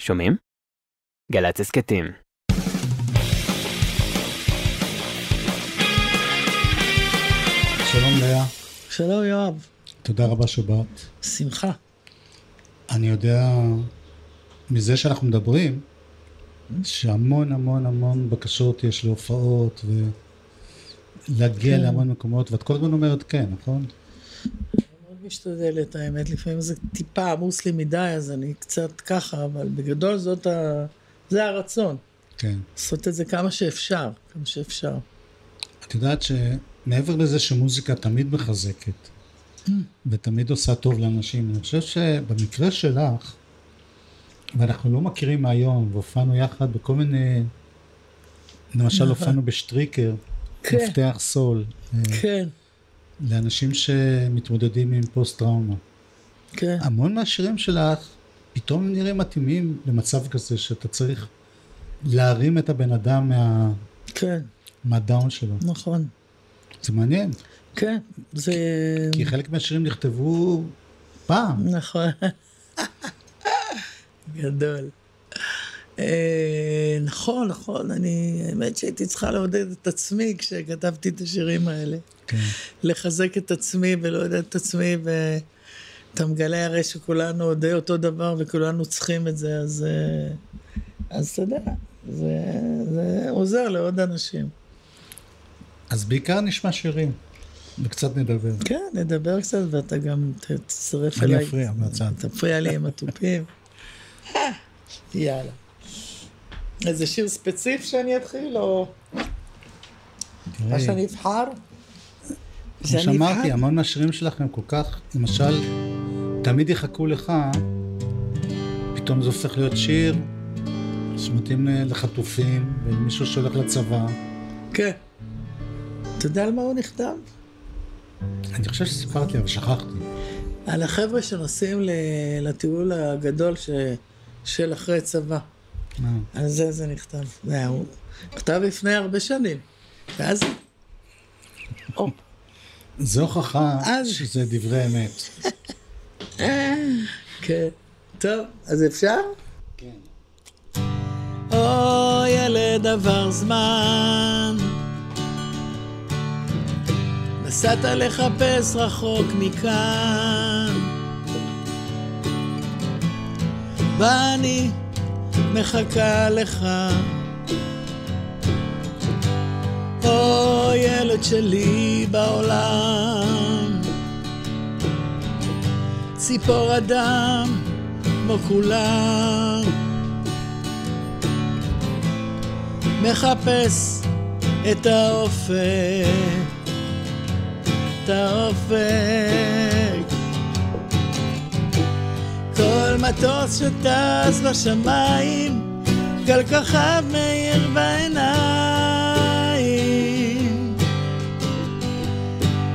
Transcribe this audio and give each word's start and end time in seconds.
שומעים? 0.00 0.36
גל"צ 1.32 1.60
הסכתים. 1.60 2.04
שלום 7.92 8.20
לאה, 8.20 8.44
שלום 8.90 9.24
יואב, 9.24 9.66
תודה 10.02 10.26
רבה 10.26 10.46
שבאת. 10.46 11.00
שמחה. 11.22 11.72
אני 12.90 13.08
יודע 13.08 13.48
מזה 14.70 14.96
שאנחנו 14.96 15.26
מדברים, 15.26 15.80
שהמון 16.84 17.52
המון 17.52 17.86
המון 17.86 18.30
בקשות 18.30 18.84
יש 18.84 19.04
להופעות 19.04 19.84
ולהגיע 21.28 21.76
כן. 21.76 21.82
להמון 21.82 22.08
מקומות, 22.10 22.52
ואת 22.52 22.62
כל 22.62 22.74
הזמן 22.74 22.92
אומרת 22.92 23.22
כן, 23.22 23.46
נכון? 23.60 23.86
משתדלת 25.26 25.96
האמת, 25.96 26.30
לפעמים 26.30 26.60
זה 26.60 26.74
טיפה 26.94 27.32
עמוס 27.32 27.64
לי 27.64 27.72
מדי, 27.72 27.98
אז 27.98 28.30
אני 28.30 28.54
קצת 28.54 29.00
ככה, 29.00 29.44
אבל 29.44 29.68
בגדול 29.68 30.18
זאת 30.18 30.46
ה... 30.46 30.86
זה 31.30 31.44
הרצון. 31.44 31.96
כן. 32.38 32.58
לעשות 32.76 33.08
את 33.08 33.14
זה 33.14 33.24
כמה 33.24 33.50
שאפשר, 33.50 34.10
כמה 34.32 34.46
שאפשר. 34.46 34.98
את 35.86 35.94
יודעת 35.94 36.22
שמעבר 36.22 37.16
לזה 37.16 37.38
שמוזיקה 37.38 37.94
תמיד 37.94 38.34
מחזקת, 38.34 39.08
ותמיד 40.06 40.50
עושה 40.50 40.74
טוב 40.74 40.98
לאנשים, 40.98 41.50
אני 41.50 41.60
חושב 41.60 41.80
שבמקרה 41.80 42.70
שלך, 42.70 43.34
ואנחנו 44.58 44.92
לא 44.92 45.00
מכירים 45.00 45.42
מהיום, 45.42 45.88
והופענו 45.92 46.36
יחד 46.36 46.72
בכל 46.72 46.94
מיני, 46.94 47.42
למשל 48.74 49.04
נכון. 49.04 49.08
הופענו 49.08 49.42
בשטריקר, 49.42 50.14
כן. 50.62 50.76
מפתח 50.76 51.16
סול, 51.20 51.64
אה, 51.94 52.00
כן, 52.20 52.48
לאנשים 53.30 53.74
שמתמודדים 53.74 54.92
עם 54.92 55.02
פוסט 55.14 55.38
טראומה. 55.38 55.74
כן, 56.52 56.78
המון 56.80 57.14
מהשירים 57.14 57.58
שלך 57.58 57.98
פתאום 58.52 58.92
נראים 58.92 59.18
מתאימים 59.18 59.78
למצב 59.86 60.28
כזה 60.28 60.58
שאתה 60.58 60.88
צריך 60.88 61.26
להרים 62.04 62.58
את 62.58 62.68
הבן 62.68 62.92
אדם 62.92 63.28
מה, 63.28 63.72
כן, 64.06 64.40
מהדאון 64.84 65.30
שלו. 65.30 65.54
נכון. 65.62 66.06
זה 66.82 66.92
מעניין, 66.92 67.30
כן, 67.76 67.98
זה... 68.32 68.52
כי 69.12 69.26
חלק 69.26 69.50
מהשירים 69.50 69.86
נכתבו 69.86 70.62
פעם. 71.26 71.68
נכון. 71.68 72.08
גדול. 74.36 74.88
אה, 75.98 76.98
נכון, 77.02 77.48
נכון, 77.48 77.90
אני, 77.90 78.42
האמת 78.48 78.76
שהייתי 78.76 79.06
צריכה 79.06 79.30
לעודד 79.30 79.70
את 79.70 79.86
עצמי 79.86 80.34
כשכתבתי 80.38 81.08
את 81.08 81.20
השירים 81.20 81.68
האלה. 81.68 81.96
כן. 82.32 82.38
לחזק 82.82 83.38
את 83.38 83.50
עצמי 83.50 83.96
ולעודד 84.00 84.34
את 84.34 84.54
עצמי, 84.54 84.96
ואתה 85.02 86.26
מגלה 86.26 86.64
הרי 86.64 86.84
שכולנו 86.84 87.54
די 87.54 87.72
אותו 87.72 87.96
דבר 87.96 88.34
וכולנו 88.38 88.86
צריכים 88.86 89.28
את 89.28 89.38
זה, 89.38 89.58
אז, 89.58 89.86
אה, 89.88 90.34
אז 91.10 91.28
אתה 91.28 91.42
יודע, 91.42 91.60
זה, 92.12 92.38
זה 92.92 93.26
עוזר 93.30 93.68
לעוד 93.68 94.00
אנשים. 94.00 94.48
אז 95.90 96.04
בעיקר 96.04 96.40
נשמע 96.40 96.72
שירים, 96.72 97.12
וקצת 97.82 98.16
נדבר. 98.16 98.50
כן, 98.64 98.84
נדבר 98.94 99.40
קצת 99.40 99.62
ואתה 99.70 99.98
גם 99.98 100.32
תצטרף 100.40 101.22
אני 101.22 101.34
אליי. 101.34 101.44
אפריע 101.44 101.72
מהצד. 101.76 102.10
תפריע 102.18 102.60
לי 102.60 102.74
עם 102.74 102.86
התופים. 102.86 103.44
יאללה. 105.14 105.50
איזה 106.86 107.06
שיר 107.06 107.28
ספציפי 107.28 107.84
שאני 107.86 108.16
אתחיל, 108.16 108.56
או 108.56 108.88
מה 110.68 110.80
שאני 110.80 111.06
אבחר? 111.06 111.44
כמו 112.82 113.00
שאמרתי? 113.00 113.52
המון 113.52 113.74
מהשירים 113.74 114.12
שלך 114.12 114.40
הם 114.40 114.48
כל 114.48 114.60
כך, 114.68 115.00
למשל, 115.14 115.60
תמיד 116.44 116.70
יחכו 116.70 117.06
לך, 117.06 117.32
פתאום 118.96 119.22
זה 119.22 119.26
הופך 119.26 119.58
להיות 119.58 119.76
שיר 119.76 120.14
שמתאים 121.18 121.66
ל- 121.68 121.90
לחטופים, 121.90 122.72
ולמישהו 122.84 123.26
שהולך 123.26 123.56
לצבא. 123.56 124.06
כן. 124.74 124.90
אתה 126.18 126.26
יודע 126.26 126.44
על 126.44 126.52
מה 126.52 126.62
הוא 126.62 126.74
נכתב? 126.74 127.12
אני 128.54 128.68
חושב 128.68 128.84
שסיפרתי, 128.84 129.38
אבל 129.38 129.46
שכחתי. 129.46 129.86
על 130.66 130.82
החבר'ה 130.82 131.22
שנוסעים 131.22 131.80
ל- 131.80 131.90
לטיול 132.40 132.92
הגדול 132.92 133.56
ש... 133.56 133.70
של 134.44 134.72
אחרי 134.72 135.00
צבא. 135.00 135.38
אה, 136.04 136.08
על 136.34 136.48
זה 136.48 136.72
זה 136.72 136.86
נכתב. 136.86 137.22
זה 137.44 137.54
היה, 137.54 137.66
הוא 137.68 137.84
כתב 138.36 138.60
לפני 138.64 138.94
הרבה 138.94 139.20
שנים. 139.20 139.56
ואז... 140.18 140.40
זו 143.04 143.20
הוכחה 143.22 143.78
אז- 143.84 144.08
שזה 144.08 144.44
דברי 144.48 144.86
אמת. 144.86 145.22
כן. 147.42 147.68
טוב, 148.18 148.38
אז 148.66 148.84
אפשר? 148.84 149.16
כן. 149.76 150.80
או 151.52 152.22
ילד 152.28 152.86
עבר 152.86 153.30
זמן 153.30 154.56
נסעת 157.46 157.84
לחפש 157.84 158.76
רחוק 158.76 159.26
מכאן 159.38 160.74
ואני 163.98 164.70
מחכה 165.52 166.30
לך 166.30 166.66
או 170.04 170.70
ילד 170.74 171.22
שלי 171.22 172.06
בעולם 172.10 173.80
ציפור 176.16 176.76
אדם 176.76 177.62
כמו 178.02 178.38
כולם 178.48 179.62
מחפש 183.02 184.02
את 184.70 184.86
האופק, 184.86 185.52
את 188.04 188.08
האופק. 188.08 188.82
כל 192.56 192.96
מטוס 192.98 193.58
שטס 193.58 194.40
בשמיים, 194.40 195.82
כל 196.26 196.42
כוכב 196.42 197.04
מאיר 197.12 197.68
בעיניים. 197.74 198.91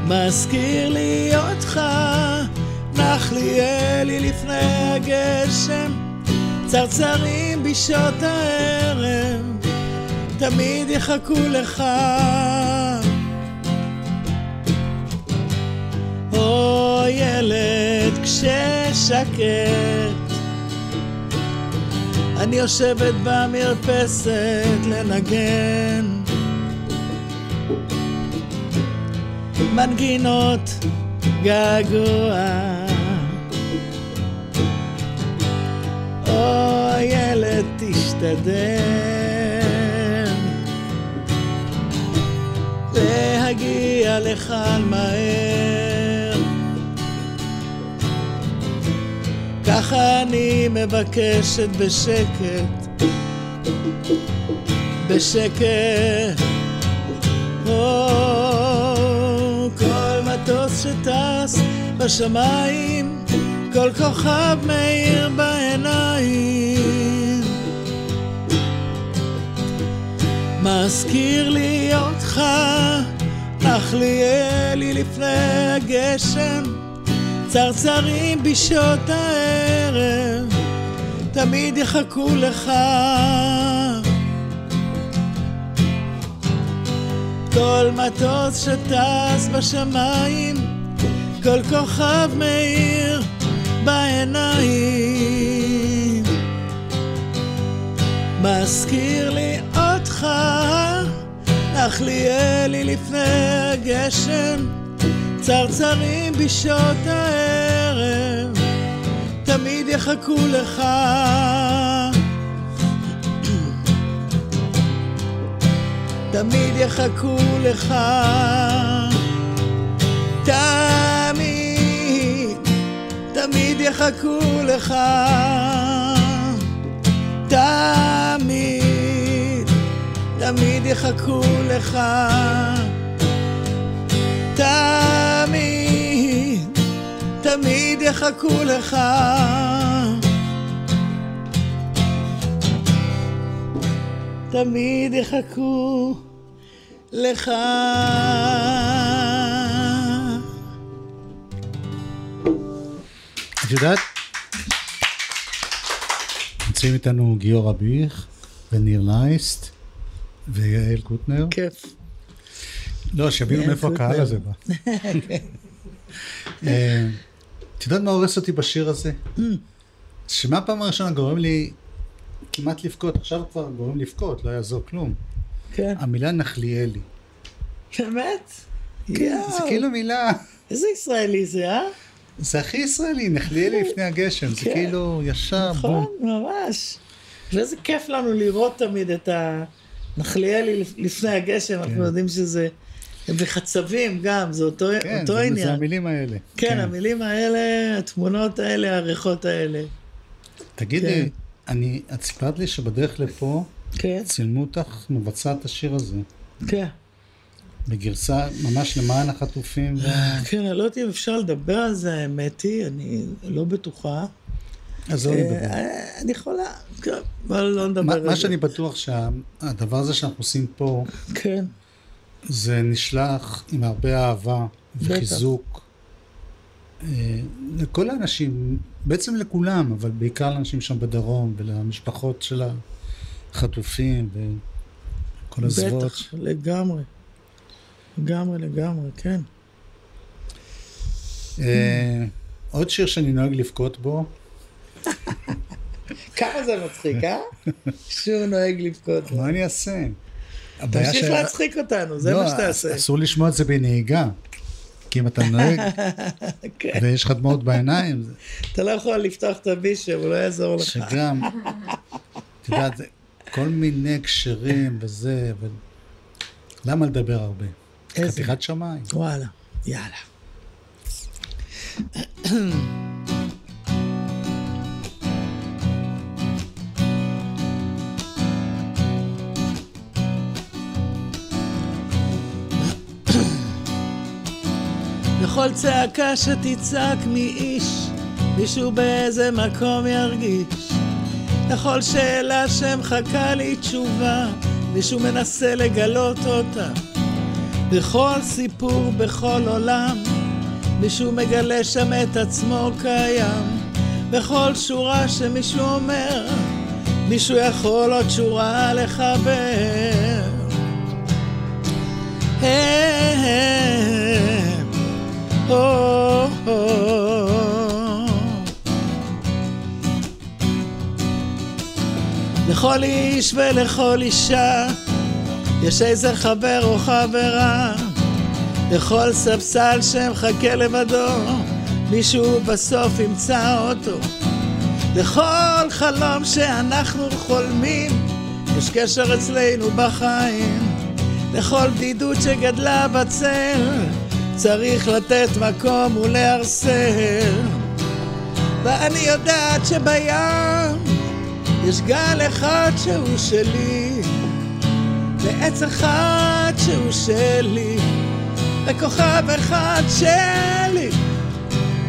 מזכיר 0.08 0.90
לי 0.90 1.32
אותך, 1.36 1.82
נחליאלי 2.94 4.20
לפני 4.20 4.94
הגשם, 4.96 5.92
צרצרים 6.66 7.64
בשעות 7.64 8.24
הערב. 8.24 9.42
תמיד 10.40 10.90
יחכו 10.90 11.40
לך. 11.50 11.84
או 16.34 17.04
ילד 17.10 18.14
כששקט, 18.24 19.38
אני 22.38 22.56
יושבת 22.56 23.14
במרפסת 23.24 24.78
לנגן 24.86 26.17
מנגינות 29.74 30.86
געגוע. 31.44 32.48
או 36.28 36.90
ילד 37.02 37.66
תשתדל 37.78 39.18
להגיע 42.94 44.20
לכאן 44.20 44.82
מהר. 44.90 46.38
ככה 49.66 50.22
אני 50.22 50.68
מבקשת 50.72 51.70
בשקט 51.78 52.88
בשקט. 55.08 56.42
כל 57.66 58.47
מטוס 60.48 60.84
שטס 60.84 61.62
בשמיים 61.98 63.26
כל 63.74 63.90
כוכב 63.98 64.58
מאיר 64.68 65.30
בעיניים 65.30 66.82
מזכיר 70.64 71.50
לי 71.50 71.92
אותך, 71.96 72.42
נחליאלי 73.62 74.94
לפני 74.94 75.72
הגשם, 75.76 76.64
צרצרים 77.48 78.44
בשעות 78.44 79.10
הערב, 79.10 80.54
תמיד 81.32 81.78
יחכו 81.78 82.36
לך. 82.36 82.72
כל 87.58 87.90
מטוס 87.94 88.66
שטס 88.66 89.50
בשמיים, 89.54 90.56
כל 91.44 91.64
כוכב 91.64 92.30
מאיר 92.38 93.22
בעיניים. 93.84 95.08
מזכיר 98.42 99.30
לי 99.30 99.60
אותך, 99.76 100.28
אך 101.76 102.02
ליהיה 102.02 102.68
לי 102.68 102.84
לפני 102.84 103.70
הגשם, 103.74 104.68
צרצרים 105.42 106.34
בשעות 106.34 107.08
הערב, 107.08 108.58
תמיד 109.44 109.88
יחכו 109.88 110.38
לך. 110.48 110.84
תמיד 116.38 116.76
יחכו 116.76 117.38
לך. 117.64 117.94
תמיד, 120.46 121.68
תמיד 123.34 123.80
יחכו 123.80 124.40
לך. 124.64 124.94
תמיד, 127.48 128.88
תמיד 130.40 130.86
יחכו 130.86 131.42
לך. 131.68 131.98
תמיד, 134.56 135.70
תמיד 137.42 138.02
יחכו 138.02 138.64
לך. 138.64 138.98
תמיד 144.52 145.14
יחכו 145.14 146.27
לך. 147.12 147.52
את 153.66 153.72
יודעת? 153.72 154.00
נמצאים 156.68 156.94
איתנו 156.94 157.36
גיורא 157.40 157.74
ביך 157.74 158.26
וניר 158.72 159.02
לייסט 159.02 159.70
ויעל 160.48 161.02
קוטנר. 161.02 161.48
כיף. 161.52 161.86
לא, 163.14 163.32
שיבינו 163.32 163.66
מאיפה 163.66 163.88
הקהל. 163.88 164.22
הזה 164.22 164.40
בא. 164.40 164.52
אה, 166.68 167.08
את 167.78 167.84
יודעת 167.86 168.02
מה 168.02 168.12
הורס 168.12 168.38
אותי 168.38 168.52
בשיר 168.52 168.90
הזה? 168.90 169.12
שמהפעם 170.28 170.82
הראשונה 170.82 171.12
גורם 171.12 171.38
לי 171.38 171.72
כמעט 172.54 172.84
לבכות, 172.84 173.16
עכשיו 173.16 173.44
כבר 173.52 173.70
גורם 173.78 173.98
לבכות, 173.98 174.44
לא 174.44 174.50
יעזור 174.50 174.84
כלום. 174.90 175.14
כן. 175.74 175.94
המילה 176.00 176.32
נחליאלי. 176.32 177.00
באמת? 178.00 178.52
כן, 179.16 179.40
זה. 179.52 179.58
כאילו 179.68 179.90
מילה, 179.90 180.32
איזה 180.72 180.88
ישראלי 180.94 181.46
זה, 181.46 181.70
אה? 181.70 181.82
זה 182.40 182.60
הכי 182.60 182.78
ישראלי, 182.78 183.30
נחליאלי 183.30 183.84
לפני 183.84 184.04
הגשם, 184.04 184.48
זה 184.48 184.62
כן. 184.62 184.74
כאילו 184.74 185.22
ישר 185.26 185.72
נכון, 185.72 186.06
בום. 186.20 186.44
ממש. 186.44 186.98
ואיזה 187.54 187.76
כיף 187.84 188.10
לנו 188.10 188.34
לראות 188.34 188.78
תמיד 188.78 189.12
את 189.12 189.30
הנחליאלי 190.18 190.80
לפ- 190.82 190.94
לפני 190.98 191.30
הגשם, 191.30 191.84
אנחנו 191.84 192.04
יודעים 192.04 192.28
שזה... 192.28 192.68
בחצבים 193.30 194.20
גם, 194.24 194.54
זה 194.54 194.64
אותו 194.64 194.86
כן, 195.02 195.20
אותו 195.22 195.34
זה- 195.34 195.40
זה 195.40 195.46
עניין. 195.46 195.68
המילים 195.70 196.08
האלה. 196.08 196.38
כן, 196.58 196.80
המילים 196.80 197.22
האלה, 197.22 197.60
התמונות 197.98 198.60
האלה, 198.60 198.94
העריכות 198.94 199.46
האלה. 199.46 199.82
תגידי, 200.76 201.08
כן. 201.24 201.28
אני, 201.68 202.02
את 202.14 202.24
סיפרת 202.24 202.60
לי 202.60 202.68
שבדרך 202.68 203.20
לפה 203.20 203.64
כן, 203.92 204.24
צילמו 204.26 204.62
אותך 204.62 205.06
מבצעת 205.10 205.60
את 205.60 205.66
השיר 205.66 205.96
הזה, 205.96 206.18
כן. 206.68 206.88
בגרסה 207.88 208.48
ממש 208.64 208.98
למען 208.98 209.30
החטופים. 209.30 209.96
ו... 209.96 210.08
כן, 210.46 210.66
אני 210.66 210.78
לא 210.78 210.84
יודעת 210.84 210.98
אם 210.98 211.10
אפשר 211.10 211.38
לדבר 211.38 211.78
על 211.78 211.94
זה, 211.94 212.14
האמת 212.14 212.62
היא, 212.62 212.86
אני 212.88 213.26
לא 213.44 213.64
בטוחה. 213.64 214.26
אז 215.10 215.28
לא 215.28 215.34
נדבר. 215.34 215.56
אה, 215.56 216.22
אני 216.22 216.32
יכולה, 216.32 216.64
כן, 217.02 217.12
אבל 217.48 217.64
לא 217.64 217.88
נדבר 217.88 218.14
על 218.14 218.22
זה. 218.22 218.28
מה 218.28 218.36
שאני 218.36 218.58
בטוח 218.58 218.96
שהדבר 218.96 219.98
הזה 219.98 220.14
שאנחנו 220.14 220.38
עושים 220.38 220.68
פה, 220.78 221.06
כן, 221.36 221.66
זה 222.44 222.82
נשלח 222.82 223.64
עם 223.72 223.84
הרבה 223.84 224.18
אהבה. 224.18 224.66
וחיזוק 225.02 225.82
אה, 227.04 227.40
לכל 227.78 228.10
האנשים, 228.10 228.78
בעצם 229.06 229.36
לכולם, 229.36 229.92
אבל 229.92 230.10
בעיקר 230.10 230.54
לאנשים 230.54 230.82
שם 230.82 231.00
בדרום 231.00 231.54
ולמשפחות 231.58 232.42
של 232.42 232.62
החטופים 233.52 234.30
וכל 235.50 235.64
הזוועות. 235.66 236.04
בטח, 236.04 236.34
לגמרי. 236.34 237.04
לגמרי, 238.18 238.60
לגמרי, 238.60 239.10
כן. 239.18 239.42
אה, 241.60 242.26
עוד 242.72 242.90
שיר 242.90 243.06
שאני 243.06 243.32
נוהג 243.32 243.54
לבכות 243.56 243.98
בו, 243.98 244.26
כמה 246.38 246.64
זה 246.66 246.86
מצחיק, 246.86 247.24
אה? 247.24 247.38
שהוא 248.10 248.46
נוהג 248.46 248.82
לבכות. 248.82 249.32
מה 249.32 249.50
אני 249.50 249.64
אעשה? 249.64 250.06
תמשיך 250.92 251.30
להצחיק 251.30 251.78
אותנו, 251.78 252.20
זה 252.20 252.32
לא, 252.32 252.44
מה 252.44 252.50
שתעשה. 252.50 252.96
אסור 252.96 253.18
לשמוע 253.18 253.50
את 253.50 253.54
זה 253.54 253.66
בנהיגה. 253.66 254.28
כי 255.10 255.20
אם 255.20 255.28
אתה 255.28 255.44
נוהג 255.44 255.80
כן. 256.80 257.00
ויש 257.02 257.24
לך 257.24 257.32
דמעות 257.32 257.64
בעיניים, 257.64 258.24
אתה 258.74 258.84
לא 258.84 258.92
יכול 258.92 259.18
לפתוח 259.18 259.58
את 259.58 259.68
הבישב, 259.68 260.20
הוא 260.22 260.30
לא 260.30 260.36
יעזור 260.36 260.76
לך. 260.76 260.84
שגם, 260.84 261.42
את 262.62 262.70
יודעת, 262.70 262.94
כל 263.58 263.70
מיני 263.70 264.16
הקשרים 264.16 264.98
וזה, 265.02 265.54
ו... 265.60 265.68
למה 266.86 267.06
לדבר 267.06 267.40
הרבה? 267.42 267.66
איזה? 268.16 268.32
חתיכת 268.32 268.62
שמיים. 268.62 269.04
וואלה, 269.14 269.46
יאללה. 269.86 270.08
לכל 285.44 285.74
צעקה 285.74 286.36
שתצעק 286.36 287.20
מאיש, 287.28 288.08
מישהו 288.58 288.92
באיזה 288.92 289.52
מקום 289.52 290.08
ירגיש. 290.08 290.97
לכל 291.70 292.02
שאלה 292.02 292.70
שמחכה 292.70 293.56
לי 293.56 293.76
תשובה, 293.76 294.46
מישהו 294.94 295.20
מנסה 295.20 295.76
לגלות 295.76 296.38
אותה. 296.46 296.90
בכל 297.90 298.42
סיפור, 298.42 299.12
בכל 299.18 299.62
עולם, 299.68 300.18
מישהו 301.00 301.32
מגלה 301.32 301.84
שם 301.84 302.14
את 302.14 302.38
עצמו 302.38 302.92
קיים. 303.02 303.80
בכל 304.30 304.76
שורה 304.76 305.28
שמישהו 305.28 305.80
אומר, 305.80 306.48
מישהו 307.30 307.58
יכול 307.58 308.14
עוד 308.14 308.30
שורה 308.30 308.94
לחבר. 308.94 310.42
הם, 312.62 313.28
הו, 315.68 316.48
הו. 316.66 317.27
לכל 322.78 323.04
איש 323.04 323.54
ולכל 323.54 324.22
אישה 324.22 324.88
יש 325.84 326.02
איזה 326.02 326.36
חבר 326.36 326.80
או 326.84 326.98
חברה 326.98 327.94
לכל 328.92 329.34
ספסל 329.34 330.00
שמחכה 330.02 330.76
לבדו 330.76 331.28
מישהו 332.10 332.60
בסוף 332.66 333.20
ימצא 333.20 333.78
אותו. 333.90 334.18
לכל 335.16 335.90
חלום 335.90 336.46
שאנחנו 336.46 337.30
חולמים 337.32 338.28
יש 338.78 338.90
קשר 338.90 339.34
אצלנו 339.34 339.90
בחיים. 339.96 340.94
לכל 341.54 341.88
בדידות 341.90 342.38
שגדלה 342.42 343.08
בצל 343.08 343.82
צריך 344.56 345.08
לתת 345.08 345.50
מקום 345.60 346.18
ולהרסל. 346.18 347.54
ואני 348.84 349.20
יודעת 349.20 349.86
שבים 349.86 351.07
יש 351.88 352.02
גל 352.02 352.42
אחד 352.48 352.92
שהוא 353.04 353.38
שלי 353.38 354.22
ועץ 355.38 355.84
אחד 355.84 356.74
שהוא 356.78 357.12
שלי 357.12 357.98
וכוכב 358.86 359.44
אחד 359.56 360.02
שלי 360.20 361.10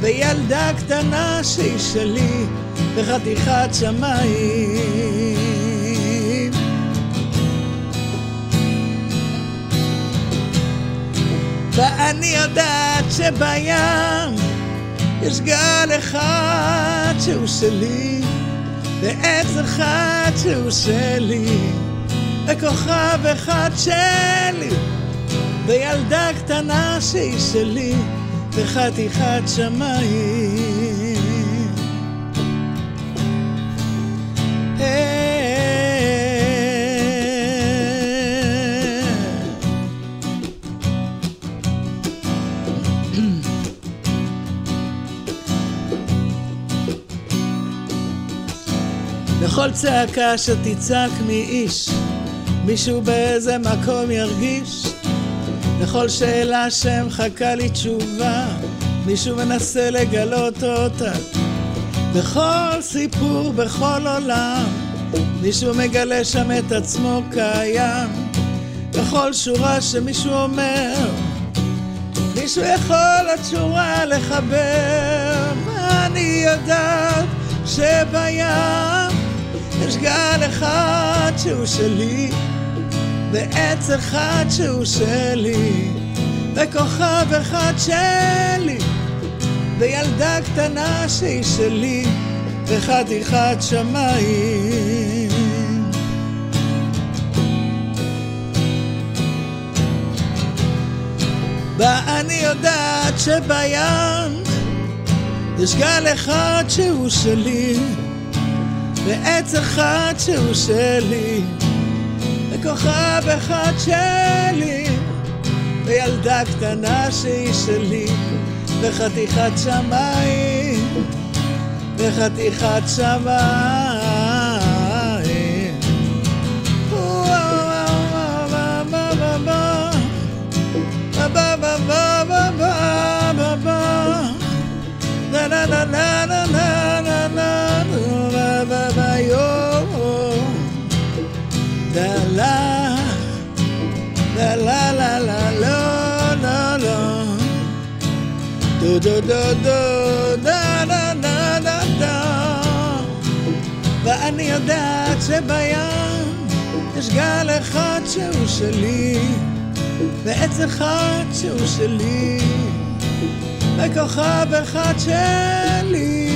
וילדה 0.01 0.71
קטנה 0.77 1.41
שהיא 1.45 1.79
שלי 1.79 2.47
וחתיכת 2.95 3.69
שמיים. 3.73 4.79
ואני 11.73 12.27
יודעת 12.27 13.05
שבים 13.11 14.35
יש 15.23 15.41
גל 15.41 15.89
אחד 15.99 17.15
שהוא 17.25 17.47
שלי 17.47 18.23
ועץ 19.01 19.57
אחד 19.61 20.31
שהוא 20.43 20.71
שלי 20.71 21.59
וכוכב 22.47 23.27
אחד 23.33 23.71
שלי 23.77 24.71
וילדה 25.67 26.31
קטנה 26.39 26.99
שהיא 27.01 27.39
שלי 27.53 27.95
וחתיכת 28.53 29.43
שמיים 29.57 30.58
לכל 49.69 49.77
צעקה 49.77 50.39
שתצעק 50.39 51.11
מאיש, 51.27 51.89
מישהו 52.65 53.01
באיזה 53.01 53.59
מקום 53.59 54.11
ירגיש. 54.11 54.87
לכל 55.81 56.09
שאלה 56.09 56.71
שמחכה 56.71 57.55
לי 57.55 57.69
תשובה, 57.69 58.47
מישהו 59.07 59.37
מנסה 59.37 59.91
לגלות 59.91 60.63
אותה. 60.63 61.13
בכל 62.15 62.81
סיפור, 62.81 63.53
בכל 63.53 64.07
עולם, 64.07 64.65
מישהו 65.41 65.75
מגלה 65.75 66.25
שם 66.25 66.51
את 66.59 66.73
עצמו 66.73 67.23
קיים. 67.31 68.09
בכל 68.91 69.33
שורה 69.33 69.81
שמישהו 69.81 70.33
אומר, 70.33 70.95
מישהו 72.35 72.63
יכול 72.63 73.29
עוד 73.29 73.45
שורה 73.51 74.05
לחבר. 74.05 75.53
אני 76.07 76.45
יודעת 76.47 77.25
שבים 77.67 78.98
יש 79.87 79.97
גל 79.97 80.41
אחד 80.47 81.33
שהוא 81.37 81.67
שלי, 81.67 82.31
ועץ 83.33 83.91
אחד 83.91 84.45
שהוא 84.51 84.85
שלי, 84.85 85.91
וכוכב 86.55 87.27
אחד 87.41 87.73
שלי, 87.79 88.79
וילדה 89.79 90.39
קטנה 90.45 91.09
שהיא 91.09 91.43
שלי, 91.43 92.07
וחתיכת 92.67 93.57
שמיים. 93.61 95.29
ואני 101.79 102.35
יודעת 102.35 103.15
שבים 103.19 104.43
יש 105.59 105.75
גל 105.75 106.07
אחד 106.15 106.65
שהוא 106.69 107.09
שלי, 107.09 107.79
ועץ 109.09 109.55
אחד 109.55 110.15
שהוא 110.19 110.55
שלי, 110.55 111.41
וכוכב 112.51 113.23
אחד 113.29 113.73
שלי, 113.79 114.87
וילדה 115.85 116.43
קטנה 116.45 117.13
שהיא 117.13 117.53
שלי, 117.53 118.07
וחתיכת 118.81 119.53
שמיים, 119.65 121.05
וחתיכת 121.97 122.83
שמיים. 122.97 124.19
ba 135.81 136.18
do 148.89 148.99
do 149.01 149.21
do 149.21 149.43
do 149.67 149.81
da 150.47 150.85
da 150.91 151.15
da 151.25 151.61
da 151.67 151.79
da 152.01 152.17
ואני 154.05 154.43
יודעת 154.43 155.19
שבים 155.27 156.35
יש 156.99 157.09
גל 157.09 157.51
אחד 157.51 158.01
שהוא 158.07 158.47
שלי 158.47 159.19
ועץ 160.25 160.61
אחד 160.61 161.25
שהוא 161.33 161.67
שלי, 161.67 162.39
וכוכב 163.77 164.47
אחד 164.63 164.95
שלי, 164.99 166.31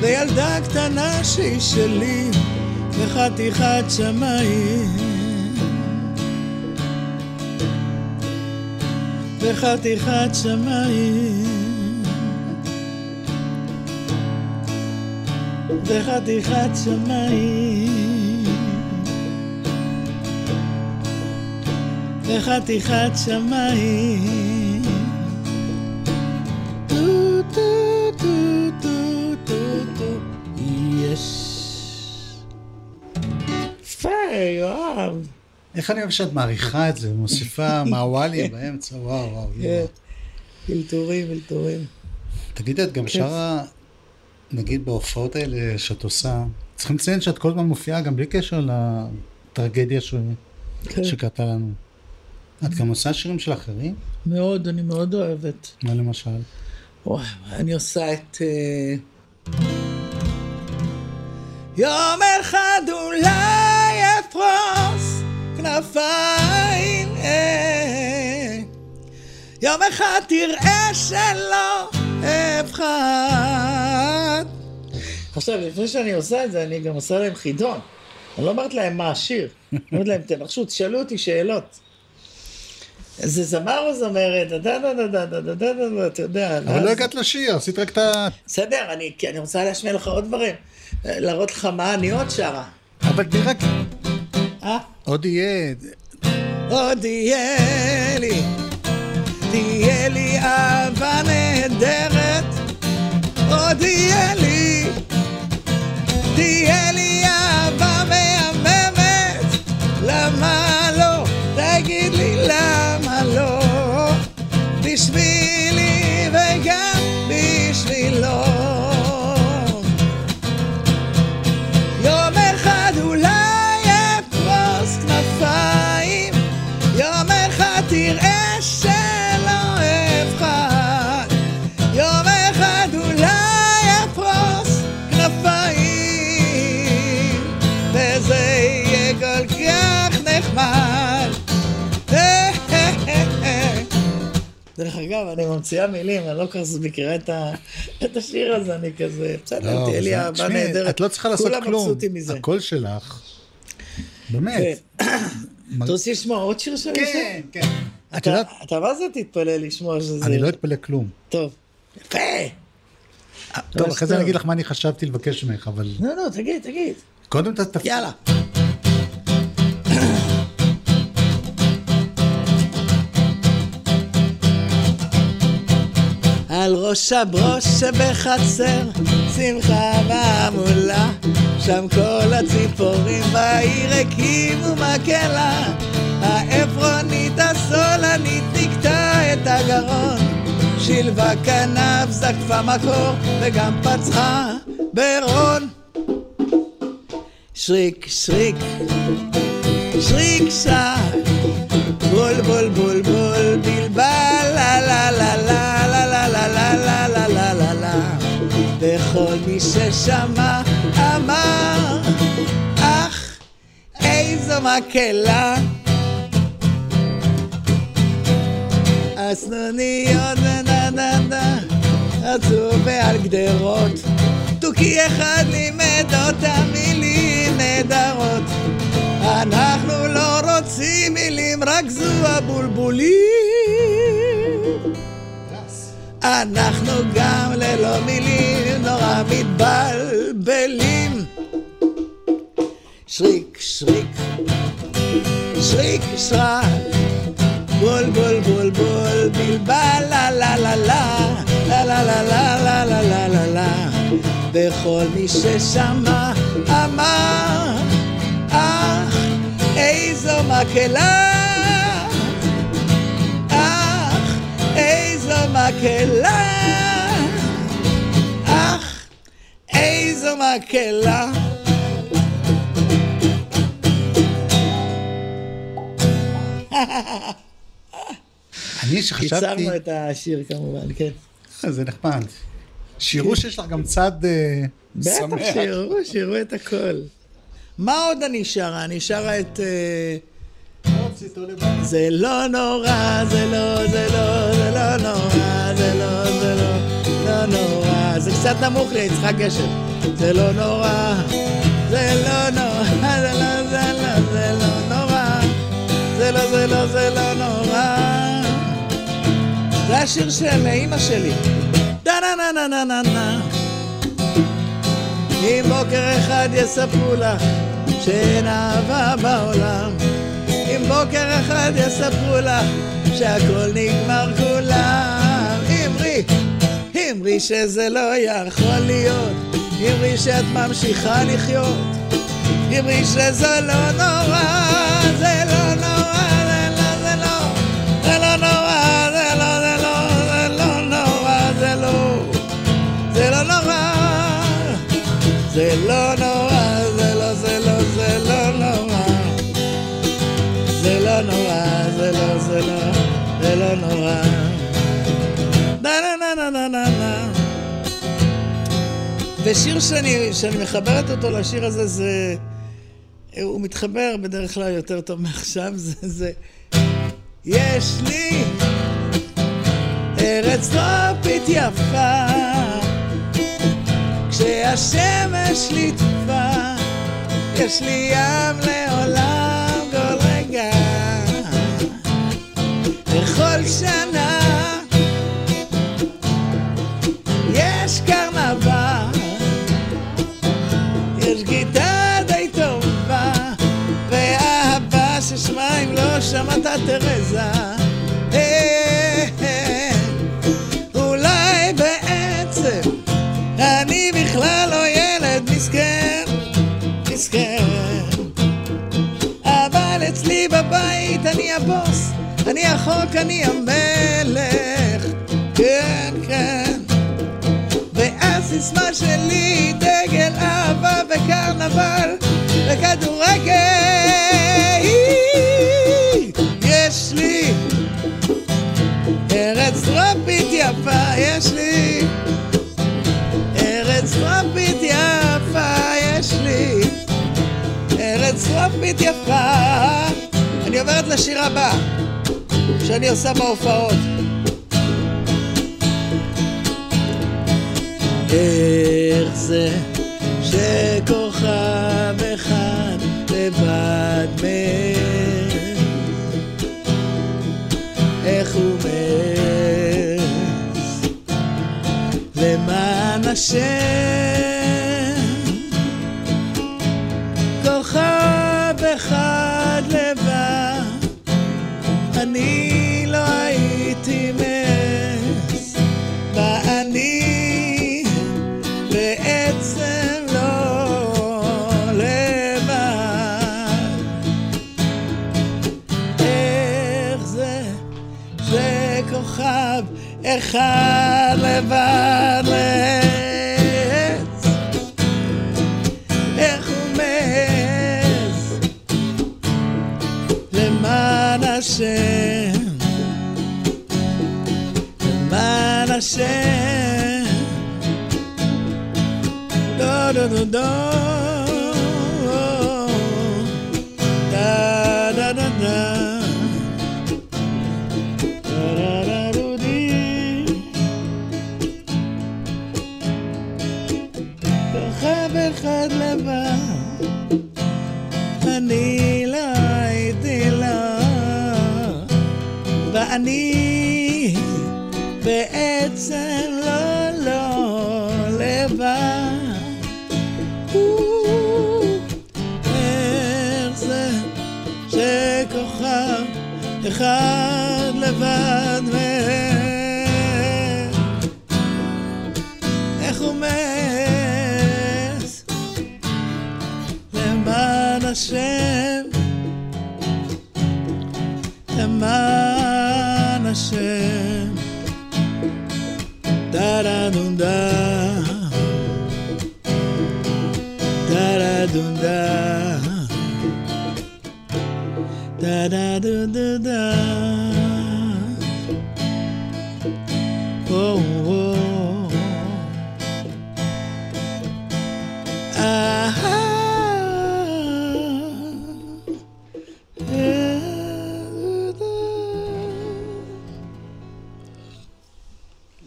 וילדה 0.00 0.58
קטנה 0.64 1.24
שהיא 1.24 1.60
שלי, 1.60 2.30
וחתיכת 2.90 3.84
שמיים. 3.88 5.03
וחתיכת 9.44 10.34
שמיים. 10.42 12.02
וחתיכת 15.84 16.70
שמיים. 16.84 18.44
וחתיכת 22.22 23.10
שמיים. 23.24 24.82
טו 26.88 27.42
טו 27.54 28.12
טו 28.18 28.70
טו 28.82 29.34
טו 29.44 29.54
טו 29.96 30.18
יש. 30.98 31.24
יפה, 33.82 34.08
יואב. 34.58 35.33
איך 35.74 35.90
אני 35.90 36.00
אוהב 36.00 36.10
שאת 36.10 36.32
מעריכה 36.32 36.88
את 36.88 36.96
זה, 36.96 37.10
ומוסיפה 37.10 37.84
מוואלים 37.90 38.48
באמצע, 38.48 38.96
וואו, 38.96 39.32
וואו. 39.32 39.48
כן. 39.62 39.84
אלתורים, 40.70 41.30
אלתורים. 41.30 41.84
תגידי, 42.54 42.82
את 42.84 42.92
גם 42.92 43.04
כיף. 43.04 43.12
שרה, 43.12 43.62
נגיד 44.52 44.84
בהופעות 44.84 45.36
האלה 45.36 45.78
שאת 45.78 46.04
עושה, 46.04 46.44
צריכים 46.76 46.96
לציין 46.96 47.20
שאת 47.20 47.38
כל 47.38 47.48
הזמן 47.50 47.64
מופיעה 47.64 48.00
גם 48.00 48.16
בלי 48.16 48.26
קשר 48.26 48.66
לטרגדיה 49.52 50.00
ש- 50.00 50.14
כן. 50.88 51.04
שקרתה 51.04 51.44
לנו. 51.44 51.70
את 52.64 52.74
גם 52.74 52.88
עושה 52.88 53.12
שירים 53.12 53.38
של 53.38 53.52
אחרים? 53.52 53.94
מאוד, 54.26 54.68
אני 54.68 54.82
מאוד 54.82 55.14
אוהבת. 55.14 55.70
מה 55.82 55.94
למשל? 55.94 56.30
וואי, 57.06 57.24
אני 57.52 57.72
עושה 57.74 58.12
את... 58.12 58.38
אה, 58.40 58.94
יום 61.76 62.20
אחד 62.40 62.82
אולי 62.92 64.00
אפרוס 64.20 65.03
כנפיים, 65.64 67.16
אה, 67.16 68.58
יום 69.62 69.80
אחד 69.88 70.20
תראה 70.28 70.94
שלא 70.94 71.90
אבחר. 72.60 74.42
עכשיו, 75.36 75.58
לפני 75.60 75.88
שאני 75.88 76.12
עושה 76.12 76.44
את 76.44 76.52
זה, 76.52 76.62
אני 76.62 76.80
גם 76.80 76.94
עושה 76.94 77.18
להם 77.18 77.34
חידון. 77.34 77.78
אני 78.38 78.46
לא 78.46 78.50
אומרת 78.50 78.74
להם 78.74 78.96
מה 78.96 79.10
השיר. 79.10 79.48
אני 79.72 79.80
אומרת 79.92 80.08
להם, 80.08 80.22
תנחשו, 80.22 80.64
תשאלו 80.64 80.98
אותי 80.98 81.18
שאלות. 81.18 81.80
זה 83.18 83.44
זמר 83.44 83.78
או 83.78 83.94
זמרת? 83.94 84.48
דה 84.48 84.58
דה 84.58 84.78
דה 84.78 84.94
דה 84.94 85.26
דה 85.26 85.40
דה 85.40 85.54
דה 85.54 85.72
דה, 85.72 86.06
אתה 86.06 86.22
יודע. 86.22 86.58
אבל 86.58 86.84
לא 86.84 86.90
הגעת 86.90 87.14
לשיר, 87.14 87.56
עשית 87.56 87.78
רק 87.78 87.90
את 87.90 87.98
ה... 87.98 88.28
בסדר, 88.46 88.92
אני, 88.92 89.12
רוצה 89.38 89.64
להשמיע 89.64 89.92
לך 89.92 90.08
עוד 90.08 90.24
דברים. 90.24 90.54
אה, 91.06 91.20
להראות 91.20 91.50
לך 91.50 91.64
מה 91.64 91.94
אני 91.94 92.10
עוד 92.10 92.30
שרה. 92.30 92.64
אבל 93.02 93.24
רק... 93.44 93.56
עוד 95.04 95.24
יהיה... 95.24 95.74
עוד 96.70 97.04
יהיה 97.04 98.18
לי, 98.18 98.42
תהיה 99.50 100.08
לי 100.08 100.38
אהבה 100.38 101.20
נהדרת. 101.26 102.44
עוד 103.50 103.82
יהיה 103.82 104.34
לי, 104.34 104.86
תהיה 106.34 106.92
לי 106.92 107.22
אהבה 107.24 108.02
מהממת. 108.08 109.44
למה 110.02 110.90
לא? 110.98 111.24
תגיד 111.56 112.12
לי 112.12 112.36
למה 112.48 113.24
לא? 113.24 113.60
בשבילי 114.82 116.28
וגם 116.28 117.02
בשבילו. 117.28 118.33
אגב, 145.22 145.28
אני 145.28 145.46
ממציאה 145.46 145.86
מילים, 145.86 146.22
אני 146.28 146.38
לא 146.38 146.46
כך 146.50 146.56
מכירה 146.80 147.14
את 147.14 147.28
ה- 147.28 147.52
את 148.04 148.16
השיר 148.16 148.54
הזה, 148.54 148.74
אני 148.76 148.90
כזה, 148.98 149.36
בסדר, 149.44 149.80
לא, 149.80 149.86
תהיה 149.86 150.00
לי 150.00 150.16
אהבה 150.16 150.48
נהדרת. 150.48 150.88
את 150.94 151.00
לא 151.00 151.08
צריכה 151.08 151.28
לעשות 151.28 151.52
כלום. 151.64 151.96
הקול 152.36 152.60
שלך, 152.60 153.22
באמת. 154.30 154.78
כן. 154.98 155.04
אתה 155.84 155.92
רוצה 155.92 156.10
לשמוע 156.10 156.38
עוד 156.38 156.60
שיר 156.60 156.76
שלי? 156.76 156.94
כן, 157.12 157.40
כן. 157.52 157.60
את 157.60 158.16
אתה- 158.16 158.30
יודעת, 158.30 158.46
אתה 158.62 158.80
מה 158.80 158.94
זה 158.94 159.04
תתפלא 159.14 159.56
לשמוע 159.56 160.00
שזה... 160.00 160.26
אני 160.26 160.38
לא 160.38 160.48
אתפלא 160.48 160.76
כלום. 160.76 161.08
טוב. 161.28 161.52
יפה. 162.00 162.18
טוב, 163.70 163.88
אחרי 163.88 164.08
זה 164.08 164.14
אני. 164.14 164.22
אגיד 164.22 164.34
לך 164.34 164.46
מה 164.46 164.52
אני 164.52 164.64
חשבתי 164.64 165.06
לבקש 165.06 165.44
ממך, 165.44 165.68
אבל 165.68 165.86
לא, 166.00 166.16
לא, 166.16 166.28
תגיד, 166.32 166.62
תגיד. 166.62 166.94
קודם 167.28 167.54
ת... 167.54 167.60
ת- 167.60 167.84
יאללה. 167.84 168.10
על 176.62 176.74
ראש 176.74 177.12
הברוש 177.12 177.64
שבחצר, 177.64 178.82
שמחה 179.36 179.92
והמולה, 180.08 181.10
שם 181.58 181.86
כל 181.94 182.34
הציפורים 182.34 183.24
בעיר 183.32 183.90
הקימו 183.92 184.74
מקהלה. 184.74 185.74
העפרונית 186.20 187.32
השמאלנית 187.38 188.44
נקטע 188.54 189.32
את 189.32 189.38
הגרון, 189.44 190.18
שילבה 190.78 191.30
כנף, 191.44 192.10
זקפה 192.10 192.62
מקור, 192.62 193.12
וגם 193.40 193.80
פצחה 193.82 194.52
ברון. 194.92 195.68
שריק, 197.54 198.06
שריק, 198.08 198.56
שריק, 200.00 200.42
שק, 200.50 201.30
בול, 202.10 202.40
בול, 202.40 202.68
בול, 202.68 203.02
בול, 203.02 203.56
בלבל, 203.56 204.33
מי 210.06 210.10
ששמע 210.10 210.62
אמר, 210.98 212.00
אך, 212.78 213.38
איזו 214.00 214.54
מקהלה. 214.60 215.54
הסנוניות 219.16 220.38
נה 220.64 221.58
רצו 222.22 222.84
ועל 222.84 223.16
גדרות. 223.16 224.00
תוכי 224.60 225.06
אחד 225.06 225.44
לימד 225.50 226.14
אותה 226.26 226.54
מילים 226.72 227.56
נהדרות. 227.56 228.42
אנחנו 229.22 230.06
לא 230.06 230.40
רוצים 230.40 231.14
מילים, 231.14 231.64
רק 231.64 231.88
זו 231.88 232.26
הבולבולים 232.26 233.44
אנחנו 236.24 236.92
גם 237.14 237.52
ללא 237.56 238.00
מילים 238.06 238.82
נורא 238.82 239.22
מתבלבלים. 239.30 241.24
שריק 243.06 243.58
שריק 243.60 244.16
שריק 245.60 246.02
שרק. 246.16 246.64
בול 247.80 248.04
בול 248.04 248.40
בול 248.40 248.70
בול 248.70 249.28
בלבל 249.28 250.04
לה 250.10 250.30
לה 250.30 250.56
לה 250.56 250.76
לה. 250.76 251.34
לה 251.68 251.84
לה 251.84 252.02
לה 252.02 252.22
לה 252.22 252.84
לה 252.84 253.02
לה 253.02 253.28
לה 253.28 253.46
לה 253.46 253.90
וכל 254.52 255.04
מי 255.14 255.28
ששמע 255.28 256.32
אמר 256.68 257.76
אך 258.50 259.16
איזו 259.76 260.42
מקהלה 260.42 261.33
מקהלה 265.54 267.10
אך 268.44 269.08
איזו 269.74 270.36
מקהלה 270.36 271.32
אני 278.82 279.02
שחשבתי, 279.02 279.34
קיצרנו 279.34 279.76
את 279.76 279.88
השיר 279.88 280.44
כמובן, 280.48 280.94
כן. 280.96 281.10
אה, 281.64 281.72
זה 281.72 281.84
נחמד. 281.84 282.24
שיראו 282.98 283.36
שיש 283.36 283.58
לך 283.58 283.68
גם 283.68 283.82
צד 283.82 284.24
אה, 284.24 284.64
בטח 284.96 285.10
שמח. 285.18 285.38
שיראו, 285.52 286.04
שיראו 286.04 286.40
את 286.40 286.52
הכל. 286.52 287.00
מה 287.78 288.04
עוד 288.06 288.22
אני 288.22 288.44
שרה? 288.44 288.84
אני 288.84 289.00
שרה 289.00 289.40
את... 289.40 289.60
אה, 289.60 290.16
זה 291.82 292.08
לא 292.10 292.46
נורא, 292.46 293.24
זה 293.30 293.46
לא, 293.46 293.86
זה 293.86 294.06
לא, 294.12 294.54
זה 294.54 294.70
לא 294.70 294.96
נורא, 294.96 295.74
זה 295.76 295.94
לא, 295.94 296.24
זה 296.24 296.54
לא, 296.54 296.76
לא 297.24 297.46
נורא. 297.46 298.18
זה 298.18 298.30
קצת 298.30 298.56
נמוך 298.62 298.92
לי, 298.92 299.00
יצחק 299.00 299.34
גשם. 299.38 299.66
זה 300.14 300.32
לא 300.32 300.52
נורא, 300.52 301.14
זה 301.90 302.22
לא 302.26 302.50
נורא, 302.50 302.84
זה 303.24 303.32
לא, 303.32 303.62
זה 303.70 303.92
לא, 304.02 304.32
זה 304.32 304.52
לא 304.60 304.96
נורא. 304.96 305.40
זה 306.18 306.32
לא, 306.32 306.50
זה 306.50 306.66
לא, 306.66 306.86
זה 306.86 307.10
לא 307.14 307.34
נורא. 307.34 307.96
זה 309.86 309.98
השיר 309.98 310.30
של 310.30 310.66
אימא 310.66 310.98
שלי. 310.98 311.32
דה 312.02 312.12
נה 312.20 312.52
נה 312.52 312.52
נה 312.52 312.68
נה 312.68 312.84
נה 312.84 313.02
נה 313.02 313.40
אם 315.42 315.64
בוקר 315.68 316.18
אחד 316.18 316.48
יספרו 316.52 317.14
לך 317.14 317.42
שאין 318.00 318.46
אהבה 318.46 319.14
בעולם 319.22 320.13
אם 320.76 320.82
בוקר 320.88 321.40
אחד 321.40 321.72
יספרו 321.76 322.36
לך 322.36 322.66
שהכל 323.18 323.68
נגמר 323.74 324.36
כולם. 324.36 325.58
אמרי, 325.86 326.22
אמרי 327.12 327.40
שזה 327.40 327.88
לא 327.88 328.16
יכול 328.16 328.78
להיות. 328.86 329.32
אמרי 329.80 330.18
שאת 330.18 330.44
ממשיכה 330.52 331.24
לחיות. 331.24 331.76
אמרי 332.78 333.04
שזה 333.04 333.60
לא 333.60 333.90
נורא 333.92 335.00
זה 335.18 335.42
לא 335.46 335.74
נורא 335.74 336.28
זה 336.46 336.68
לא 336.76 336.96
זה 337.02 337.14
לא. 337.16 337.38
זה 338.04 338.18
לא 338.18 338.36
נורא 338.36 339.10
זה 339.10 339.34
לא 339.38 339.60
זה 339.60 339.76
לא 339.82 340.08
זה 340.34 340.48
לא 340.48 340.80
נורא 340.82 341.52
זה 341.58 341.74
לא. 341.74 342.24
זה 343.14 343.30
לא 343.30 343.42
נורא 343.42 343.94
זה 345.54 345.74
לא 345.86 346.14
נורא, 346.14 346.23
ושיר 359.44 359.80
שאני, 359.80 360.32
שאני 360.32 360.62
מחברת 360.62 361.10
אותו 361.10 361.30
לשיר 361.30 361.64
הזה, 361.64 361.86
זה... 361.86 362.36
הוא 363.42 363.60
מתחבר 363.60 364.14
בדרך 364.22 364.54
כלל 364.54 364.72
יותר 364.72 365.00
טוב 365.00 365.20
מעכשיו, 365.20 365.72
זה... 365.76 365.94
זה 366.02 366.30
יש 367.44 367.94
לי 368.06 368.44
ארץ 370.18 370.68
טרופית 370.68 371.42
יפה 371.48 372.26
כשהשמש 374.30 375.68
ליטפה, 375.70 376.50
יש 377.56 377.82
לי 377.82 378.12
ים 378.12 378.56
לעולם 378.66 379.80
כל 379.90 380.26
רגע. 380.26 380.70
בכל 383.06 383.64
שנה 383.80 384.33
יש 391.34 391.42
גיטרה 391.42 392.20
די 392.26 392.48
טובה, 392.52 393.32
ואהבה 394.08 395.20
ששמה 395.20 395.78
אם 395.78 395.92
לא 395.92 396.20
שמעת 396.20 396.66
תרזה. 396.86 397.40
אולי 400.94 401.72
בעצם 401.76 402.90
אני 403.58 404.12
בכלל 404.14 404.68
לא 404.70 404.86
ילד 404.88 405.50
מסכן, 405.50 406.24
מסכן. 407.12 407.64
אבל 409.44 410.02
אצלי 410.08 410.48
בבית 410.48 411.26
אני 411.26 411.52
הבוס, 411.52 412.10
אני 412.46 412.66
החוק, 412.66 413.16
אני 413.16 413.44
המלך, 413.44 415.02
כן, 415.54 416.14
כן. 416.28 416.80
והסיסמה 417.94 418.94
שלי 418.94 419.53
וכדורגל. 422.94 423.54
יש 426.62 427.12
לי 427.12 427.52
ארץ 429.32 429.84
טרופית 429.84 430.46
יפה, 430.52 431.18
יש 431.18 431.52
לי 431.52 432.00
ארץ 433.56 434.12
טרופית 434.14 434.82
יפה 434.82 435.74
יש 436.00 436.32
לי, 436.42 436.80
ארץ 437.98 438.48
טרופית 438.48 439.00
יפה. 439.00 439.50
אני 440.66 440.78
עוברת 440.78 441.08
לשיר 441.08 441.42
הבא, 441.42 441.72
שאני 442.86 443.08
עושה 443.08 443.34
בהופעות. 443.34 443.94
איך 448.30 449.34
זה 449.34 449.68
שכוכב 450.42 451.44
אחד 451.44 451.93
לבד 453.46 454.28
מת? 454.34 454.94
איך 458.24 458.54
הוא 458.54 458.76
מת? 458.78 460.20
למען 462.36 463.24
השם 463.24 464.53
אחד 490.54 491.36
לבד 491.38 492.42
מעז, 492.44 494.46
איך 496.38 496.68
הוא 496.68 496.96
מעז, 496.96 498.58
למען 500.52 501.42
השם, 501.42 502.52
למען 505.04 505.90
השם, 505.90 507.24
דו 509.78 510.12
דו 510.12 510.28
דו 510.28 510.44
דו, 510.44 511.13
ואני 533.24 533.53
דה 575.68 575.98
דה 575.98 575.98
דו 575.98 576.26
דו 576.26 576.58
דה. 576.58 576.94
Oh, 580.66 580.70
oh. 581.26 582.12
Ah, 585.54 585.60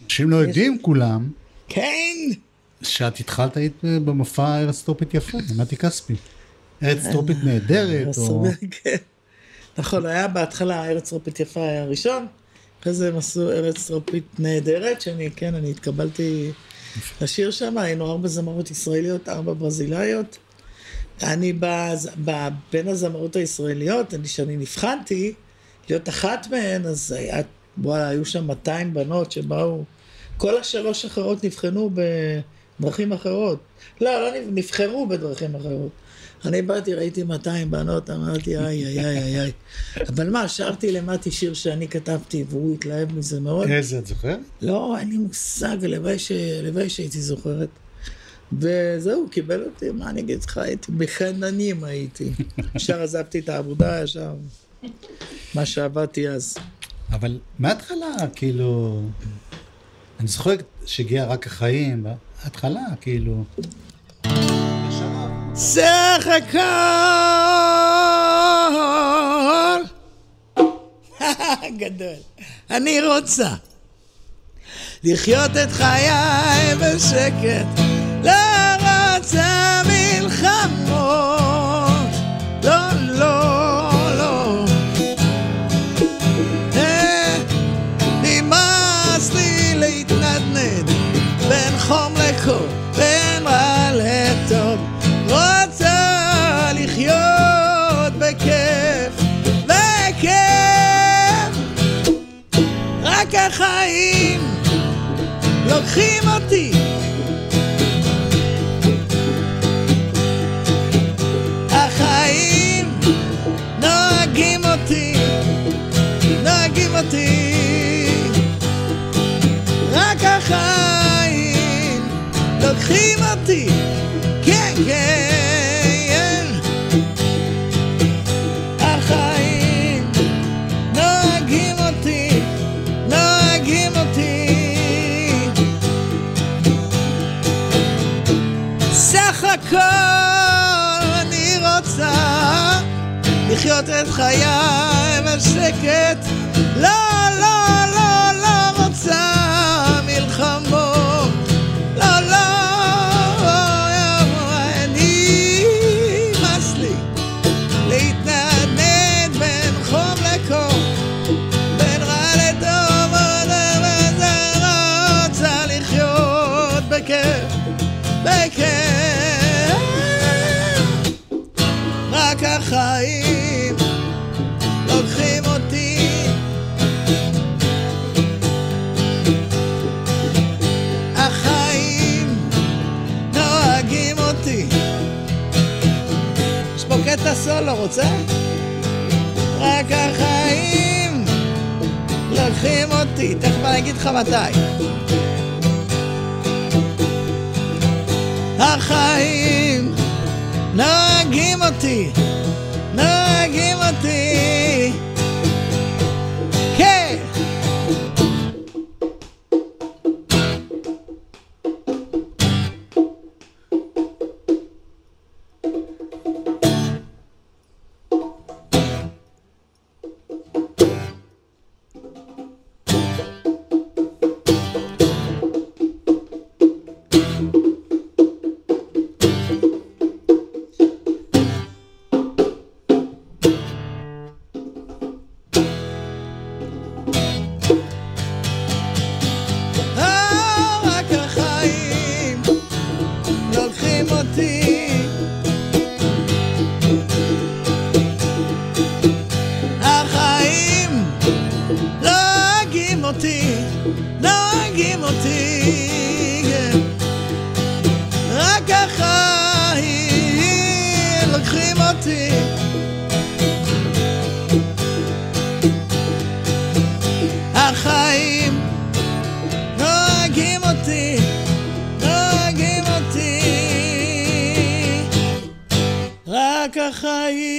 אנשים 0.06 0.30
לא 0.30 0.36
יודעים 0.36 0.82
כולם, 0.82 1.30
כן, 1.68 1.84
שאת 2.82 3.20
התחלת 3.20 3.58
היית 3.58 3.74
במופע 3.84 4.60
ארץ 4.60 4.82
טרופית 4.82 5.14
יפה, 5.14 5.38
עם 5.38 5.62
מתי 5.62 5.78
כספי. 5.78 6.16
ארץ 6.84 7.08
טרופית 7.12 7.38
נהדרת, 7.44 8.18
או... 8.18 8.46
נכון, 9.78 10.06
היה 10.06 10.28
בהתחלה 10.28 10.86
ארץ 10.90 11.10
טרופית 11.10 11.40
יפה 11.40 11.60
היה 11.62 11.84
הראשון, 11.84 12.28
אחרי 12.82 12.94
זה 12.94 13.08
הם 13.08 13.18
עשו 13.18 13.52
ארץ 13.52 13.88
טרופית 13.88 14.24
נהדרת, 14.40 15.02
שאני, 15.02 15.32
כן, 15.36 15.56
אני 15.56 15.72
התקבלתי 15.72 16.52
לשיר 17.22 17.52
שם, 17.52 17.78
היינו 17.78 18.12
ארבע 18.12 18.28
זמרות 18.28 18.72
ישראליות, 18.72 19.30
ארבע 19.30 19.54
ברזילאיות. 19.54 20.38
אני 21.24 21.54
בין 22.72 22.88
הזמרות 22.88 23.36
הישראליות, 23.36 24.14
אני- 24.14 24.24
כשאני 24.28 24.58
נבחנתי 24.58 25.34
להיות 25.90 26.10
אחת 26.10 26.48
מהן, 26.52 26.86
אז 26.86 27.12
היה, 27.12 27.42
וואלה, 27.78 28.08
היו 28.10 28.26
שם 28.26 28.48
200 28.48 28.94
בנות 28.94 29.32
שבאו, 29.32 29.84
כל 30.38 30.58
השלוש 30.58 31.06
האחרות 31.06 31.44
נבחנו 31.44 31.90
בדרכים 32.80 33.14
אחרות. 33.14 33.60
לא, 34.02 34.22
לא 34.22 34.40
נב- 34.40 34.50
נבחרו 34.54 35.08
בדרכים 35.08 35.56
אחרות. 35.56 35.90
אני 36.46 36.62
באתי, 36.62 36.94
ראיתי 36.94 37.24
200 37.24 37.72
בנות, 37.72 38.10
אמרתי, 38.10 38.58
איי, 38.58 38.86
איי, 38.86 39.06
איי, 39.06 39.40
איי. 39.40 39.52
אבל 40.10 40.30
מה, 40.30 40.48
שרתי 40.48 40.92
למטי 40.92 41.32
שיר 41.32 41.54
שאני 41.54 41.88
כתבתי, 41.88 42.46
והוא 42.50 42.74
התלהב 42.74 43.14
מזה 43.14 43.40
מאוד. 43.40 43.70
איזה, 43.70 44.00
את 44.00 44.08
זוכרת? 44.08 44.40
לא, 44.62 44.98
אין 45.00 45.10
לי 45.10 45.18
מושג, 45.18 45.78
הלוואי 45.84 46.90
שהייתי 46.90 47.22
זוכרת. 47.22 47.70
וזהו, 48.54 49.28
קיבל 49.32 49.64
אותי, 49.64 49.90
מה 49.90 50.10
אני 50.10 50.22
אגיד 50.22 50.44
לך, 50.44 50.58
הייתי 50.58 50.92
בחננים 50.92 51.84
הייתי. 51.84 52.32
ישר 52.76 53.02
עזבתי 53.02 53.40
את 53.40 53.50
העבודה, 53.50 54.04
ישר 54.04 54.34
מה 55.56 55.66
שעבדתי 55.66 56.30
אז. 56.30 56.58
אבל 57.12 57.40
מההתחלה, 57.60 58.16
כאילו... 58.36 59.02
אני 60.20 60.28
זוכר 60.28 60.56
שהגיע 60.86 61.26
רק 61.26 61.48
החיים, 61.48 62.06
בהתחלה, 62.44 62.86
כאילו... 63.02 63.44
סך 65.58 66.28
הכל 66.38 66.60
גדול. 71.80 72.16
אני 72.70 73.02
רוצה 73.02 73.50
לחיות 75.04 75.52
את 75.64 75.72
חיי 75.72 76.76
בשקט, 76.76 77.66
לא 78.24 78.32
רוצה 79.16 79.82
מלחמות, 79.86 81.47
לוקחים 105.98 106.30
אותי. 106.30 106.72
החיים 111.72 113.00
נוהגים 113.82 114.62
אותי, 114.66 115.14
נוהגים 116.44 116.96
אותי. 116.96 117.54
רק 119.92 120.24
החיים 120.24 122.08
לוקחים 122.62 123.20
אותי, 123.32 123.70
כן, 124.46 124.74
כן. 124.88 125.27
לחיות 143.58 143.90
את 143.90 144.08
חיי 144.08 144.44
בשקט. 145.26 146.26
לא, 146.76 147.17
אותי 184.48 184.66
יש 186.76 186.86
פה 186.86 186.96
קטע 187.06 187.36
סולו, 187.36 187.76
רוצה? 187.76 188.08
רק 189.60 189.86
החיים 189.92 191.26
לוקחים 192.32 192.92
אותי, 192.92 193.36
תכף 193.36 193.66
אני 193.66 193.78
אגיד 193.78 193.96
לך 193.96 194.08
מתי. 194.08 194.60
החיים 198.60 199.96
נוהגים 200.74 201.62
אותי, 201.64 202.12
נוהגים 202.94 203.78
אותי. 203.78 205.07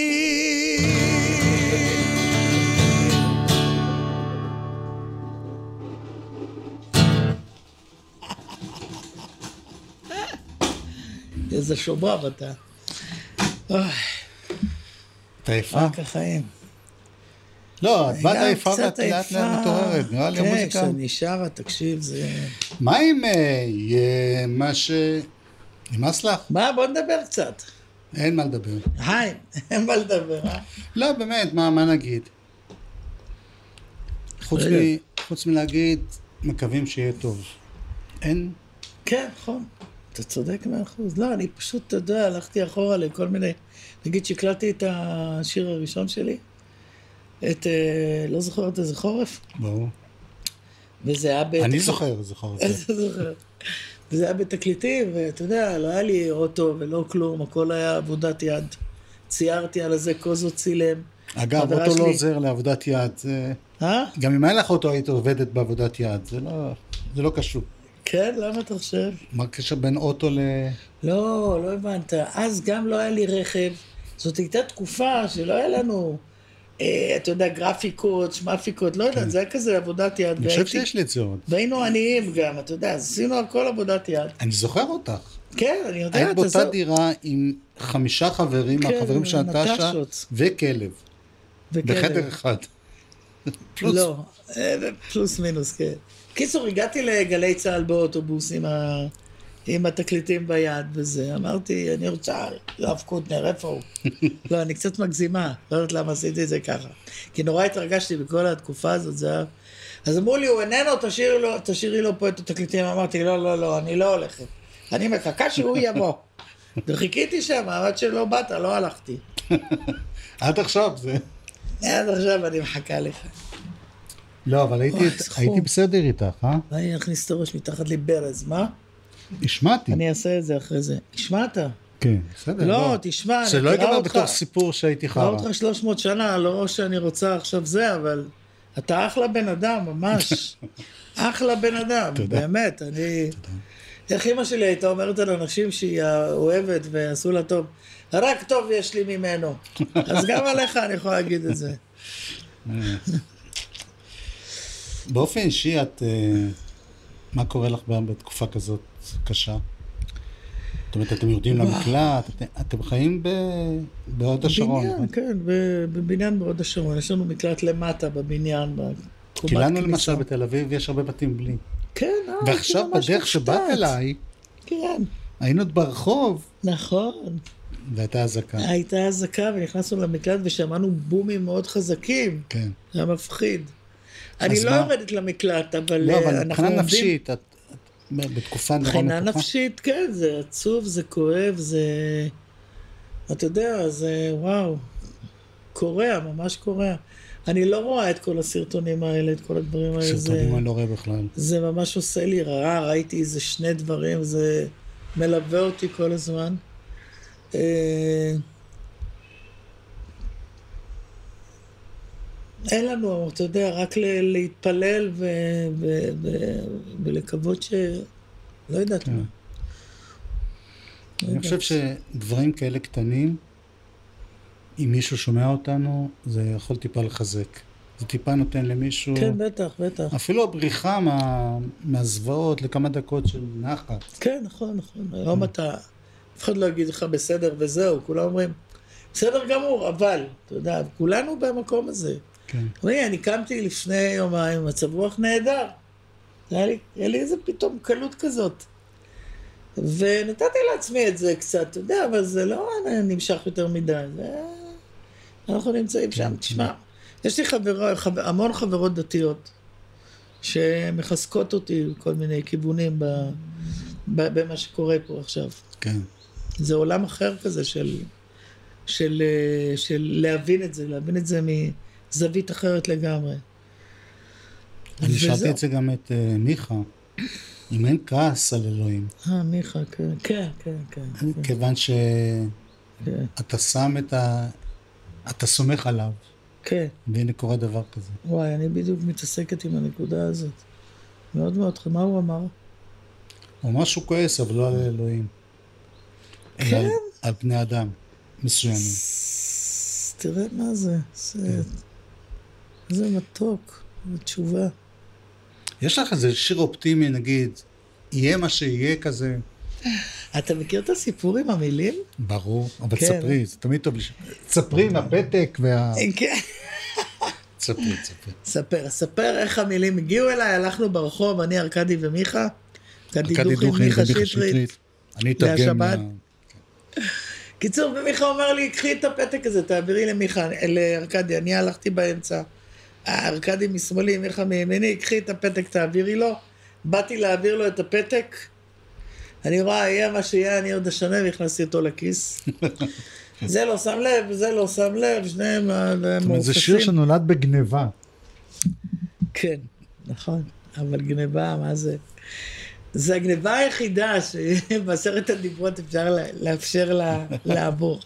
איזה 11.53 11.77
שובב 11.77 12.25
אתה. 12.27 12.53
אתה 13.67 13.85
יפה? 15.55 15.81
רק 15.81 15.99
החיים. 15.99 16.43
לא, 17.83 18.11
את 18.11 18.17
באת 18.23 18.37
יפה 18.53 18.71
ואת 18.71 18.99
לאט 18.99 19.33
לאט. 19.33 19.61
מתעוררת, 19.61 20.13
נראה 20.13 20.31
לי 20.31 20.39
כן, 20.39 20.47
המוזיקה. 20.47 20.69
כשאני 20.69 21.09
שרה, 21.09 21.49
תקשיב, 21.49 22.01
זה... 22.01 22.31
מה 22.81 23.01
אם 23.01 23.23
אה, 23.25 24.45
מה 24.49 24.75
ש... 24.75 24.91
נמאס 25.93 26.25
לך? 26.25 26.41
מה, 26.51 26.73
בוא 26.73 26.87
נדבר 26.87 27.25
קצת. 27.25 27.63
אין 28.17 28.37
מה 28.37 28.45
לדבר. 28.45 28.79
היי, 28.99 29.35
אין 29.71 29.87
מה 29.87 29.97
לדבר, 29.97 30.41
אה? 30.45 30.59
לא, 30.97 31.13
באמת, 31.13 31.53
מה, 31.53 31.71
מה 31.71 31.85
נגיד? 31.85 32.23
חוץ. 34.43 34.63
מ, 34.63 34.97
חוץ 35.27 35.47
מלהגיד, 35.47 36.01
מקווים 36.43 36.87
שיהיה 36.87 37.13
טוב. 37.21 37.45
אין? 38.23 38.53
כן, 39.05 39.29
נכון. 39.37 39.65
אתה 40.13 40.23
צודק 40.23 40.67
מאה 40.67 40.83
אחוז. 40.83 41.19
לא, 41.19 41.35
אני 41.35 41.49
פשוט, 41.49 41.83
אתה 41.87 41.97
יודע, 41.97 42.27
הלכתי 42.27 42.65
אחורה 42.65 42.97
לכל 42.97 43.29
מיני... 43.29 43.53
נגיד 44.07 44.27
שהקלטתי 44.27 44.71
את 44.71 44.83
השיר 44.87 45.69
הראשון 45.69 46.09
שלי, 46.09 46.37
את, 47.39 47.67
אה, 47.67 48.27
לא 48.29 48.41
זוכרת 48.41 48.79
איזה 48.79 48.97
חורף, 48.97 49.41
ברור. 49.59 49.89
וזה 51.05 51.29
היה 51.29 51.45
ב... 51.45 51.55
אני 51.55 51.81
זוכר, 51.81 52.23
זוכר 52.23 52.55
את 52.55 52.59
זה. 52.59 52.65
איזה 52.65 53.09
זוכר. 53.09 53.33
וזה 54.13 54.25
היה 54.25 54.33
בתקליטים, 54.35 55.11
ואתה 55.15 55.43
יודע, 55.43 55.79
לא 55.79 55.89
היה 55.89 56.03
לי 56.03 56.31
אוטו 56.31 56.75
ולא 56.79 57.05
כלום, 57.09 57.43
הכל 57.43 57.73
היה 57.73 57.97
עבודת 57.97 58.43
יד. 58.43 58.65
ציירתי 59.29 59.83
על 59.83 59.93
איזה 59.93 60.15
קוזו 60.15 60.51
צילם. 60.51 60.97
אגב, 61.35 61.73
אוטו 61.73 61.85
לא 61.87 61.95
שלי- 61.97 62.03
עוזר 62.05 62.39
לעבודת 62.39 62.87
יד. 62.87 63.11
זה... 63.17 63.53
אה? 63.83 64.05
גם 64.21 64.35
אם 64.35 64.45
היה 64.45 64.53
לך 64.53 64.71
אוטו, 64.71 64.91
היית 64.91 65.09
עובדת 65.09 65.49
בעבודת 65.49 66.01
יד. 66.01 66.25
זה 66.25 66.41
לא, 66.41 66.51
זה 67.17 67.23
לא 67.23 67.33
קשור. 67.35 67.63
כן, 68.05 68.35
למה 68.39 68.61
אתה 68.61 68.75
חושב? 68.75 69.11
מה 69.33 69.45
הקשר 69.45 69.75
בין 69.77 69.97
אוטו 69.97 70.31
ל... 70.31 70.39
לא, 71.03 71.13
לא 71.65 71.73
הבנת. 71.73 72.13
אז 72.35 72.63
גם 72.65 72.87
לא 72.87 72.97
היה 72.99 73.11
לי 73.11 73.27
רכב. 73.27 73.73
זאת 74.17 74.37
הייתה 74.37 74.59
תקופה 74.69 75.29
שלא 75.29 75.53
היה 75.53 75.69
לנו, 75.69 76.17
אתה 77.17 77.31
יודע, 77.31 77.49
גרפיקות, 77.49 78.33
שמאפיקות, 78.33 78.97
לא 78.97 79.05
יודע, 79.05 79.29
זה 79.29 79.39
היה 79.39 79.51
כזה 79.51 79.77
עבודת 79.77 80.19
יד. 80.19 80.37
כן. 80.37 80.43
אני 80.43 80.49
חושב 80.49 80.67
שיש 80.67 80.95
לי 80.95 81.05
עוד. 81.21 81.39
והיינו 81.49 81.85
עניים 81.85 82.33
גם, 82.35 82.59
אתה 82.59 82.73
יודע, 82.73 82.95
עשינו 82.95 83.39
הכל 83.39 83.67
עבודת 83.67 84.09
יד. 84.09 84.31
אני 84.41 84.53
זוכר 84.53 84.85
אותך. 84.85 85.13
כן, 85.57 85.83
אני 85.89 86.03
יודע, 86.03 86.19
היית 86.19 86.37
באותה 86.37 86.65
דירה 86.65 87.13
עם 87.23 87.53
חמישה 87.79 88.31
חברים, 88.31 88.81
כן, 88.81 88.95
מהחברים 88.95 89.25
של 89.25 89.43
נטשה. 89.43 89.93
וכלב. 90.33 90.91
בחדר 91.73 92.29
אחד. 92.29 92.57
פלוס. 93.75 93.95
לא, 93.97 94.17
אה, 94.57 94.77
פלוס 95.13 95.39
מינוס, 95.39 95.73
כן. 95.73 95.93
קיצור, 96.35 96.67
הגעתי 96.67 97.03
לגלי 97.03 97.55
צה"ל 97.55 97.83
באוטובוס 97.83 98.53
עם, 98.53 98.65
ה... 98.65 99.07
עם 99.69 99.87
התקליטים 99.87 100.47
ביד 100.47 100.87
וזה. 100.93 101.35
אמרתי, 101.35 101.95
אני 101.95 102.09
רוצה, 102.09 102.49
יואב 102.79 103.03
קוטנר, 103.07 103.47
איפה 103.47 103.69
הוא? 103.69 103.81
לא, 104.51 104.63
אני 104.63 104.75
קצת 104.75 104.99
מגזימה, 104.99 105.53
לא 105.71 105.77
יודעת 105.77 105.93
למה 105.93 106.13
עשיתי 106.13 106.43
את 106.43 106.49
זה 106.49 106.61
ככה. 106.61 106.89
כי 107.35 107.43
נורא 107.43 107.65
התרגשתי 107.65 108.17
בכל 108.17 108.47
התקופה 108.47 108.93
הזאת, 108.93 109.19
זה 109.19 109.31
היה... 109.31 109.45
אז 110.07 110.19
אמרו 110.19 110.37
לי, 110.37 110.47
הוא 110.47 110.61
איננו, 110.61 110.91
תשאירי 111.01 111.43
לו, 111.43 111.51
תשאירי 111.65 112.01
לו 112.01 112.19
פה 112.19 112.29
את 112.29 112.41
התקליטים. 112.41 112.85
אמרתי, 112.85 113.25
לא, 113.25 113.43
לא, 113.43 113.59
לא, 113.59 113.79
אני 113.79 113.97
לא 113.97 114.15
הולכת. 114.15 114.45
אני 114.93 115.09
מחכה 115.09 115.51
שהוא 115.51 115.79
יבוא. 115.81 116.13
וחיכיתי 116.87 117.43
שם, 117.43 117.69
עד 117.69 117.99
שלא 117.99 118.25
באת, 118.25 118.51
לא 118.51 118.75
הלכתי. 118.75 119.17
עד 120.41 120.59
עכשיו 120.59 120.93
זה... 120.97 121.17
עד 121.83 122.09
עכשיו 122.09 122.47
אני 122.47 122.61
מחכה 122.61 123.01
לך. 123.01 123.17
לא, 124.47 124.63
אבל 124.63 124.81
הייתי. 124.81 125.05
הייתי 125.37 125.61
בסדר 125.61 125.99
איתך, 125.99 126.25
אה? 126.45 126.57
אני 126.73 126.97
אכניס 126.97 127.27
את 127.27 127.31
הראש 127.31 127.55
מתחת 127.55 127.89
לי 127.89 127.97
ברז, 127.97 128.45
מה? 128.49 128.67
השמעתי. 129.43 129.93
אני 129.93 130.09
אעשה 130.09 130.39
את 130.39 130.45
זה 130.45 130.57
אחרי 130.57 130.83
זה. 130.83 130.99
השמעת? 131.15 131.59
כן, 132.01 132.17
בסדר. 132.37 132.67
לא, 132.67 132.97
תשמע, 133.03 133.41
אני 133.43 133.51
שלא 133.51 133.61
מכירה 133.61 133.73
ייגמר 133.73 133.97
אותך. 133.97 134.11
בתור 134.11 134.27
סיפור 134.27 134.73
שהייתי 134.73 135.09
חרא. 135.09 135.29
אותך 135.29 135.55
300 135.55 135.99
שנה, 135.99 136.39
לא 136.39 136.67
שאני 136.67 136.99
רוצה 136.99 137.37
עכשיו 137.37 137.67
זה, 137.67 137.95
אבל 137.95 138.25
אתה 138.79 139.07
אחלה 139.07 139.29
בן 139.29 139.49
אדם, 139.49 139.85
ממש. 139.87 140.57
אחלה 141.17 141.57
בן 141.57 141.77
אדם, 141.77 142.13
תודה. 142.15 142.41
באמת, 142.41 142.83
אני... 142.83 143.31
איך 144.11 144.27
אימא 144.27 144.45
שלי 144.45 144.65
הייתה 144.65 144.89
אומרת 144.91 145.19
על 145.19 145.31
אנשים 145.31 145.71
שהיא 145.71 146.03
אוהבת 146.31 146.83
ועשו 146.91 147.33
לה 147.33 147.43
טוב, 147.43 147.67
רק 148.13 148.43
טוב 148.43 148.71
יש 148.71 148.95
לי 148.95 149.17
ממנו. 149.17 149.55
אז 149.95 150.25
גם 150.27 150.47
עליך 150.47 150.77
אני 150.77 150.95
יכול 150.95 151.11
להגיד 151.11 151.45
את 151.45 151.57
זה. 151.57 151.75
באופן 155.13 155.41
אישי, 155.41 155.83
את... 155.83 156.03
אה, 156.03 156.47
מה 157.33 157.45
קורה 157.45 157.69
לך 157.69 157.81
בתקופה 157.87 158.47
כזאת 158.47 158.81
קשה? 159.25 159.57
זאת 160.89 160.95
אומרת, 160.95 161.13
אתם 161.13 161.31
יורדים 161.31 161.57
למקלט, 161.57 162.29
אתם, 162.29 162.45
אתם 162.61 162.83
חיים 162.83 163.23
ב... 163.23 163.29
בהוד 164.07 164.45
השרון. 164.45 164.81
בניין, 164.81 164.95
נכון? 164.95 165.09
כן, 165.13 165.39
בבניין 165.93 166.39
בהוד 166.39 166.61
השרון. 166.61 166.99
יש 166.99 167.11
לנו 167.11 167.25
מקלט 167.25 167.63
למטה 167.63 168.09
בבניין, 168.09 168.77
כי 169.47 169.55
לנו. 169.55 169.81
למשל 169.81 170.15
בתל 170.15 170.43
אביב 170.43 170.73
יש 170.73 170.89
הרבה 170.89 171.03
בתים 171.03 171.37
בלי. 171.37 171.57
כן, 171.95 172.07
אה, 172.29 172.35
ועכשיו 172.47 172.83
כאילו, 172.93 173.05
בדרך 173.05 173.27
שבאת. 173.27 173.61
אליי, 173.71 174.15
כן, 174.67 175.03
היינו 175.41 175.63
עוד 175.63 175.75
ברחוב, 175.75 176.45
נכון. 176.65 177.39
והייתה 177.95 178.23
אזעקה. 178.23 178.59
הייתה 178.59 179.07
אזעקה 179.07 179.51
ונכנסנו 179.55 180.03
למקלט 180.03 180.41
ושמענו 180.45 180.91
בומים 180.91 181.45
מאוד 181.45 181.67
חזקים. 181.67 182.43
כן. 182.49 182.69
זה 182.93 182.99
היה 182.99 183.07
מפחיד. 183.07 183.61
אני 184.41 184.65
לא? 184.65 184.71
יורדת 184.71 185.13
למקלט, 185.13 185.75
אבל 185.75 186.01
לא, 186.01 186.13
אה, 186.13 186.19
אבל 186.19 186.35
אנחנו 186.35 186.65
מבחינה. 186.65 186.83
נפשית, 186.83 187.31
את 187.31 187.48
בתקופה 188.11 188.79
נורא 188.79 188.89
מבחינה 188.89 189.21
מתוחה. 189.21 189.39
נפשית, 189.39 189.81
כן, 189.81 190.11
זה 190.13 190.39
עצוב, 190.39 190.85
זה 190.85 191.03
כואב, 191.03 191.55
זה... 191.57 191.83
אתה 193.33 193.47
יודע, 193.47 193.89
זה 193.89 194.31
וואו, 194.33 194.77
קורע, 195.73 196.19
ממש 196.19 196.57
קורע. 196.57 196.95
אני 197.49 197.65
לא 197.65 197.79
רואה 197.79 198.11
את 198.11 198.19
כל 198.19 198.39
הסרטונים 198.39 199.03
האלה, 199.03 199.33
את 199.33 199.41
כל 199.41 199.57
הדברים 199.57 199.93
האלה. 199.93 200.19
סרטונים 200.19 200.57
אני 200.57 200.65
לא 200.65 200.71
רואה 200.71 200.87
בכלל. 200.87 201.27
זה 201.37 201.61
ממש 201.61 201.97
עושה 201.97 202.27
לי 202.27 202.43
רע, 202.43 202.81
ראיתי 202.81 203.21
איזה 203.21 203.41
שני 203.41 203.75
דברים, 203.75 204.25
זה 204.25 204.67
מלווה 205.17 205.61
אותי 205.61 205.89
כל 205.89 206.13
הזמן. 206.13 206.55
אין 212.71 212.87
לנו, 212.87 213.29
אתה 213.29 213.43
יודע, 213.43 213.71
רק 213.71 213.95
להתפלל 214.23 215.11
ולקוות 217.03 217.63
ש... 217.63 217.73
לא 218.71 218.79
יודעת 218.79 219.03
כן. 219.05 219.13
מה. 219.13 219.19
לא 219.19 219.23
אני 221.29 221.37
יודעת. 221.37 221.45
חושב 221.45 221.61
שדברים 221.61 222.53
כאלה 222.53 222.79
קטנים, 222.79 223.37
אם 224.79 224.93
מישהו 224.93 225.19
שומע 225.19 225.47
אותנו, 225.49 226.09
זה 226.27 226.43
יכול 226.43 226.77
טיפה 226.77 227.03
לחזק. 227.03 227.61
זה 227.99 228.07
טיפה 228.07 228.35
נותן 228.35 228.67
למישהו, 228.67 229.15
כן, 229.17 229.39
בטח, 229.39 229.75
בטח. 229.79 230.15
אפילו 230.15 230.45
הבריחה 230.45 231.01
מה, 231.01 231.59
מהזוועות 231.85 232.63
לכמה 232.63 232.89
דקות 232.89 233.29
של 233.29 233.41
נחת. 233.61 234.05
כן, 234.21 234.43
נכון, 234.45 234.77
נכון. 234.77 235.09
היום 235.13 235.45
אתה, 235.45 235.75
אף 236.37 236.43
אחד 236.43 236.57
לא 236.57 236.67
יגיד 236.67 236.89
לך 236.89 237.03
בסדר 237.03 237.55
וזהו, 237.59 238.01
כולם 238.07 238.25
אומרים, 238.25 238.53
בסדר 239.15 239.41
גמור, 239.49 239.89
אבל, 239.89 240.25
אתה 240.47 240.55
יודע, 240.55 240.83
כולנו 240.99 241.39
במקום 241.39 241.89
הזה. 241.89 242.15
כן. 242.49 242.67
תראי, 242.81 243.07
אני 243.07 243.19
קמתי 243.19 243.61
לפני 243.61 244.13
יומיים, 244.13 244.67
מצב 244.67 244.95
רוח 244.95 245.19
נהדר. 245.19 245.67
היה 246.51 246.67
לי, 246.67 246.79
היה 246.97 247.09
לי 247.09 247.21
איזה 247.21 247.37
פתאום 247.45 247.79
קלות 247.83 248.15
כזאת. 248.15 248.65
ונתתי 249.77 250.59
לעצמי 250.73 251.09
את 251.09 251.19
זה 251.19 251.35
קצת, 251.37 251.67
אתה 251.71 251.79
יודע, 251.79 252.07
אבל 252.11 252.25
זה 252.25 252.45
לא 252.45 252.71
נמשך 253.05 253.43
יותר 253.47 253.69
מדי. 253.69 254.05
זה... 254.17 254.29
אנחנו 255.49 255.73
נמצאים 255.73 256.13
שם, 256.13 256.37
תשמע, 256.37 256.73
יש 257.25 257.39
לי 257.39 257.47
חברה, 257.47 257.97
חבר, 257.97 258.29
המון 258.29 258.53
חברות 258.53 258.95
דתיות 258.95 259.51
שמחזקות 260.43 261.55
אותי 261.55 261.85
בכל 261.85 262.15
מיני 262.15 262.43
כיוונים 262.43 262.99
ב, 262.99 263.05
ב, 264.09 264.41
במה 264.41 264.57
שקורה 264.57 264.97
פה 265.07 265.21
עכשיו. 265.21 265.51
כן. 265.81 265.99
זה 266.59 266.75
עולם 266.75 267.05
אחר 267.05 267.37
כזה 267.37 267.65
של, 267.65 267.97
של, 268.87 269.23
אה, 269.25 269.77
של 269.77 270.09
להבין 270.13 270.63
את 270.63 270.75
זה, 270.75 270.89
להבין 270.89 271.17
את 271.17 271.27
זה 271.27 271.41
מזווית 272.11 272.51
אחרת 272.51 272.89
לגמרי. 272.89 273.37
אני 275.03 275.19
שאלתי. 275.19 275.51
את 275.51 275.59
זה 275.59 275.69
גם 275.69 275.91
את 275.91 276.13
אה, 276.13 276.37
מיכה, 276.39 276.75
אם 277.73 277.87
אין 277.87 277.99
כעס 278.07 278.53
על 278.53 278.67
אלוהים, 278.67 279.09
אה, 279.29 279.43
מיכה, 279.43 279.79
כן, 279.91 280.11
כן, 280.23 280.49
כן, 280.59 280.77
כן, 280.91 281.03
כן, 281.35 281.43
כיוון 281.43 281.77
שאתה 281.77 283.43
כן, 283.49 283.59
שם 283.59 283.95
את 283.99 284.13
ה... 284.13 284.49
אתה 285.31 285.47
סומך 285.47 285.87
עליו, 285.87 286.13
כן. 286.63 286.87
והנה 287.07 287.33
קורה 287.33 287.57
דבר 287.57 287.83
כזה. 287.93 288.11
וואי, 288.27 288.55
אני 288.55 288.69
בדיוק 288.69 289.01
מתעסקת 289.03 289.65
עם 289.65 289.77
הנקודה 289.77 290.27
הזאת. 290.27 290.51
מאוד 291.35 291.57
מאוד, 291.57 291.79
מה 291.87 292.03
הוא 292.03 292.19
אמר? 292.19 292.41
הוא 293.61 293.71
אמר 293.71 293.85
שהוא 293.85 294.05
כועס, 294.07 294.41
אבל 294.41 294.55
לא 294.55 294.69
על 294.69 294.75
אלוהים. 294.75 295.27
אלא 296.61 296.77
על, 296.77 296.87
על 297.23 297.35
בני 297.43 297.63
אדם 297.63 297.89
מסוימים. 298.43 298.81
תראה 300.19 300.45
מה 300.53 300.75
זה, 300.75 300.99
זה, 301.15 301.63
זה 302.89 303.09
מתוק, 303.11 303.83
זו 304.13 304.19
תשובה. 304.25 304.67
יש 305.83 305.99
לך 305.99 306.13
איזה 306.13 306.35
שיר 306.35 306.57
אופטימי, 306.57 307.09
נגיד, 307.09 307.51
יהיה 308.13 308.37
מה 308.37 308.49
שיהיה 308.49 308.97
כזה? 308.97 309.37
אתה 310.39 310.55
מכיר 310.55 310.81
את 310.81 310.91
הסיפור 310.91 311.39
עם 311.39 311.51
המילים? 311.51 311.95
ברור, 312.19 312.69
אבל 312.81 312.97
כן. 312.99 313.07
תספרי, 313.07 313.47
זה 313.47 313.57
תמיד 313.57 313.81
טוב. 313.81 313.97
לש- 313.97 314.13
תספרי 314.49 314.83
עם 314.87 314.97
הפתק 314.97 315.59
וה... 315.61 315.93
כן. 316.17 316.35
תספרי, 317.59 317.97
תספרי. 318.03 318.33
ספר, 318.45 318.91
ספר 318.91 319.39
איך 319.39 319.59
המילים 319.59 319.99
הגיעו 319.99 320.31
אליי, 320.31 320.55
הלכנו 320.55 320.91
ברחוב, 320.91 321.41
אני, 321.41 321.59
ארכדי 321.61 321.97
ומיכה. 322.01 322.47
ארכדי 323.17 323.35
דוכין, 323.35 323.55
דוכין 323.69 323.85
מיכה 323.85 324.03
ומיכה 324.07 324.27
שטרית. 324.27 324.77
אני 325.17 325.33
אתרגם. 325.33 325.81
קיצור, 327.59 327.95
ומיכה 328.01 328.25
אומר 328.27 328.53
לי, 328.53 328.71
קחי 328.71 328.93
את 328.93 329.05
הפתק 329.05 329.47
הזה, 329.47 329.63
תעבירי 329.63 330.07
למיכה, 330.07 330.49
לארכדי, 330.69 331.37
אני 331.39 331.55
הלכתי 331.55 331.91
באמצע. 331.91 332.43
ארכדי 333.09 333.67
משמאלי, 333.67 334.19
מיכה 334.19 334.45
מימיני, 334.45 334.97
קחי 334.97 335.19
את 335.19 335.31
הפתק, 335.31 335.69
תעבירי 335.69 336.15
לו. 336.15 336.33
באתי 336.85 337.17
להעביר 337.17 337.57
לו 337.57 337.67
את 337.67 337.81
הפתק. 337.81 338.37
אני 339.45 339.61
רואה, 339.61 339.91
יהיה 339.91 340.13
מה 340.13 340.23
שיהיה, 340.23 340.59
אני 340.59 340.73
עוד 340.73 340.87
אשנה, 340.87 341.17
והכנסתי 341.25 341.63
אותו 341.63 341.81
לכיס. 341.81 342.43
זה 343.47 343.65
לא 343.65 343.79
שם 343.79 343.99
לב, 343.99 344.33
זה 344.33 344.51
לא 344.51 344.69
שם 344.69 344.95
לב, 344.95 345.29
שניהם 345.29 345.71
אה, 345.71 345.95
זאת 345.97 346.25
אומרת, 346.25 346.43
זה 346.43 346.55
שיר 346.55 346.75
מעופפים. 346.75 346.95
שנולד 346.95 347.27
בגניבה. 347.27 347.87
כן, 349.35 349.57
נכון, 350.07 350.43
אבל 350.77 351.01
גניבה, 351.01 351.57
מה 351.57 351.75
זה? 351.75 351.97
זה 352.93 353.15
הגניבה 353.15 353.57
היחידה 353.57 354.15
שבעשרת 354.21 355.31
הדיברות 355.39 355.79
אפשר 355.79 356.17
לאפשר 356.41 356.93
לה 356.93 357.27
לעבור. 357.45 358.01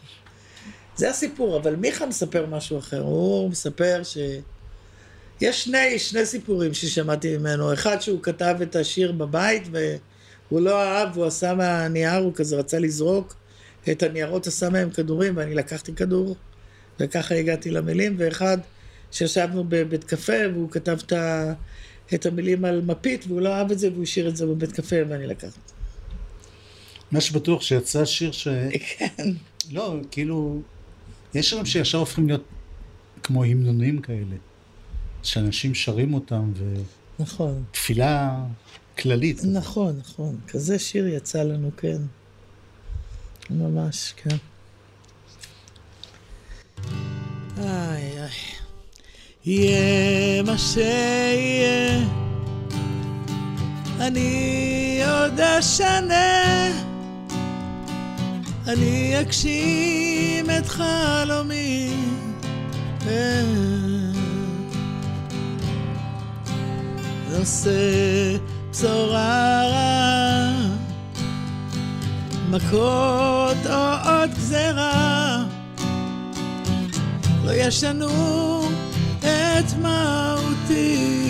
זה 0.97 1.11
הסיפור, 1.11 1.57
אבל 1.57 1.77
מיכה 1.77 2.07
מספר 2.07 2.47
משהו 2.47 2.79
אחר. 2.79 3.01
הוא 3.01 3.51
מספר 3.51 4.01
ש... 4.05 4.19
יש 5.41 5.65
שני, 5.65 5.99
שני 5.99 6.27
סיפורים 6.27 6.75
ששמעתי 6.75 7.37
ממנו. 7.37 7.73
אחד 7.73 8.01
שהוא 8.01 8.23
כתב 8.23 8.57
את 8.63 8.77
השיר 8.77 9.13
בבית 9.13 9.63
והוא 9.71 10.61
לא 10.61 10.83
אהב, 10.83 11.17
הוא 11.17 11.25
עשה 11.25 11.55
מהנייר, 11.55 12.23
הוא 12.23 12.35
כזה 12.35 12.57
רצה 12.57 12.79
לזרוק 12.79 13.35
את 13.91 14.03
הניירות, 14.03 14.47
עשה 14.47 14.71
מהם 14.71 14.91
כדורים 14.91 15.37
ואני 15.37 15.55
לקחתי 15.55 15.95
כדור 15.95 16.37
וככה 17.01 17.35
הגעתי 17.35 17.71
למילים. 17.71 18.15
ואחד 18.19 18.59
שישבנו 19.13 19.65
בבית 19.69 20.05
קפה 20.05 20.49
והוא 20.53 20.71
כתב 20.71 20.99
את, 21.07 21.13
ה, 21.13 21.53
את 22.15 22.27
המילים 22.27 22.65
על 22.65 22.81
מפית 22.81 23.25
והוא 23.29 23.41
לא 23.41 23.55
אהב 23.55 23.71
את 23.71 23.79
זה 23.79 23.91
והוא 23.93 24.03
השאיר 24.03 24.29
את 24.29 24.37
זה 24.37 24.47
בבית 24.47 24.73
קפה 24.73 24.97
ואני 25.09 25.27
לקחתי. 25.27 25.61
מה 27.13 27.21
שבטוח 27.21 27.63
שיצא 27.63 28.05
שיר 28.05 28.33
ש... 28.33 28.49
כן, 28.99 29.29
לא, 29.71 29.97
כאילו, 30.11 30.63
יש 31.35 31.51
שירים 31.51 31.67
שישר 31.67 31.99
הופכים 31.99 32.29
להיות 32.29 32.45
כמו 33.23 33.45
המנונים 33.45 34.01
כאלה, 34.01 34.37
שאנשים 35.23 35.75
שרים 35.75 36.15
אותם, 36.15 36.53
נכון. 37.19 37.65
ותפילה 37.71 38.45
כללית. 38.99 39.45
נכון, 39.45 40.01
נכון. 40.01 40.37
כזה 40.49 40.79
שיר 40.79 41.09
יצא 41.09 41.43
לנו, 41.43 41.71
כן. 41.77 41.99
ממש, 43.51 44.15
כן. 44.17 44.37
איי, 47.59 48.21
איי. 48.21 48.31
יהיה 49.45 50.43
מה 50.43 50.59
שיהיה, 50.59 52.01
אני 54.01 55.01
עוד 55.07 55.41
אשנה, 55.41 56.69
אני 58.67 59.21
אגשים 59.21 60.51
את 60.51 60.67
חלומי. 60.67 61.95
אה. 63.07 63.92
נושא 67.39 68.37
בשורה 68.71 69.63
רעה, 69.71 70.53
מכות 72.51 73.67
או 73.67 74.11
עוד 74.11 74.31
גזרה, 74.31 75.45
לא 77.45 77.53
ישנו 77.53 78.09
את 79.21 79.79
מהותי. 79.83 81.23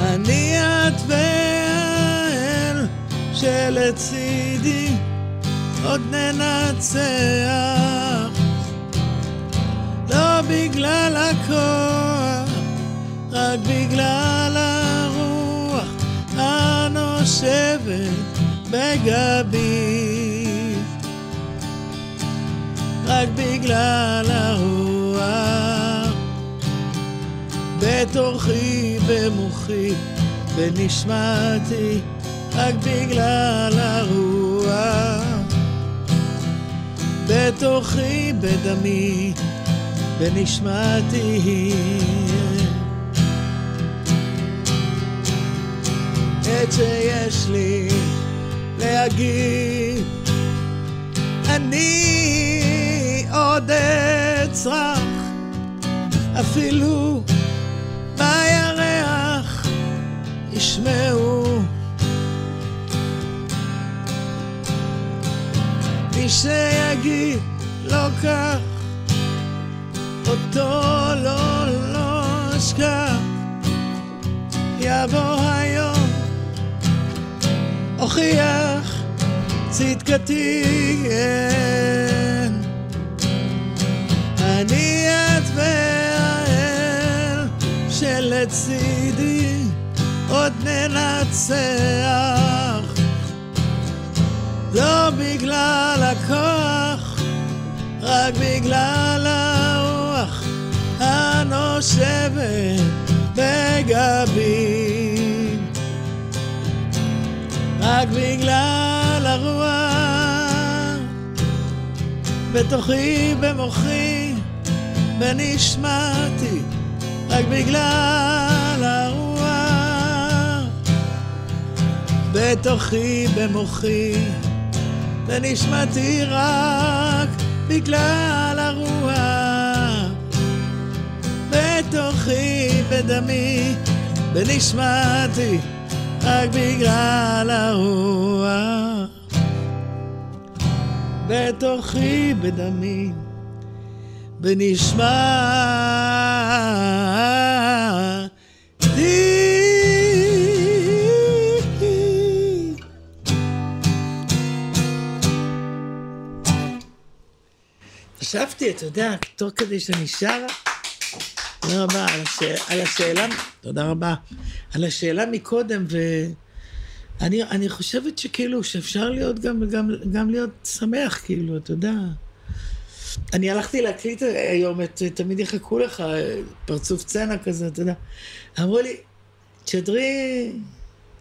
אני 0.00 0.58
את 0.60 1.00
והאל 1.06 2.86
שלצידי 3.34 4.88
עוד 5.84 6.00
ננצח. 6.10 8.01
לא 10.12 10.40
בגלל 10.48 11.16
הכוח, 11.16 12.50
רק 13.32 13.60
בגלל 13.60 14.56
הרוח 14.56 15.88
הנושבת 16.36 18.10
בגבי. 18.70 20.42
רק 23.06 23.28
בגלל 23.36 24.26
הרוח 24.30 26.12
בתוכי, 27.80 28.98
במוחי, 29.08 29.92
בנשמתי, 30.56 32.00
רק 32.54 32.74
בגלל 32.74 33.78
הרוח 33.78 35.22
בתוכי, 37.28 38.32
בדמי, 38.32 39.32
בנשמתי. 40.22 41.72
את 46.40 46.72
שיש 46.72 47.46
לי 47.48 47.88
להגיד, 48.78 50.04
אני 51.48 53.26
עוד 53.32 53.70
אצרח, 53.70 54.98
אפילו 56.40 57.22
בירח 58.16 59.66
ישמעו. 60.52 61.62
מי 66.16 66.28
שיגיד 66.28 67.38
לא 67.84 68.08
כך, 68.22 68.71
אותו 70.32 70.70
לא, 71.22 71.66
לא 71.92 72.22
אשכח. 72.56 73.18
יבוא 74.78 75.40
היום, 75.40 76.10
הוכיח 77.98 79.02
צדקתי, 79.70 80.64
כן. 81.08 82.52
אני 84.40 85.06
את 85.08 85.42
והאל 85.54 87.48
שלצידי 87.90 89.62
עוד 90.28 90.52
ננצח. 90.64 91.52
לא 94.74 95.10
בגלל 95.10 96.02
הכוח, 96.02 97.20
רק 98.02 98.34
בגלל 98.34 99.26
הרוח 99.26 99.61
הנושבת 101.02 102.80
בגבי. 103.34 105.16
רק 107.80 108.08
בגלל 108.08 109.26
הרוח 109.26 110.98
בתוכי, 112.52 113.34
במוחי, 113.40 114.34
בנשמתי, 115.18 116.58
רק 117.28 117.44
בגלל 117.50 118.84
הרוח 118.84 119.32
בתוכי, 122.32 123.26
במוחי, 123.36 124.14
בנשמתי, 125.26 126.24
רק 126.24 127.28
בגלל 127.68 128.51
בתוכי, 131.92 132.68
בדמי, 132.90 133.74
בנשמתי, 134.32 135.58
רק 136.22 136.50
בגלל 136.50 137.50
הרוח. 137.50 139.10
בתוכי, 141.28 142.34
בדמי, 142.34 143.12
בנשמתי. 144.40 145.02
חשבתי, 158.20 158.70
אתה 158.70 158.84
יודע, 158.84 159.14
תוך 159.36 159.50
כדי 159.56 159.80
שאני 159.80 160.06
שרה, 160.06 160.46
תודה 161.62 161.84
רבה 161.84 162.06
על, 162.06 162.20
הש... 162.20 162.42
על 162.68 162.80
השאלה, 162.80 163.26
תודה 163.60 163.84
רבה, 163.84 164.14
על 164.74 164.84
השאלה 164.84 165.26
מקודם, 165.26 165.84
ואני 167.20 167.42
אני 167.42 167.68
חושבת 167.68 168.18
שכאילו, 168.18 168.64
שאפשר 168.64 169.10
להיות 169.10 169.38
גם, 169.38 169.70
גם, 169.70 169.90
גם 170.12 170.30
להיות 170.30 170.50
שמח, 170.64 171.20
כאילו, 171.24 171.56
אתה 171.56 171.72
יודע. 171.72 171.92
אני 173.32 173.50
הלכתי 173.50 173.82
להקליט 173.82 174.22
היום 174.22 174.82
את 174.82 175.02
תמיד 175.14 175.40
יחכו 175.40 175.78
לך, 175.78 176.02
פרצוף 176.64 177.04
צנע 177.04 177.38
כזה, 177.38 177.68
אתה 177.68 177.82
יודע. 177.82 177.94
אמרו 178.60 178.80
לי, 178.80 178.96
תשדרי, 179.64 180.52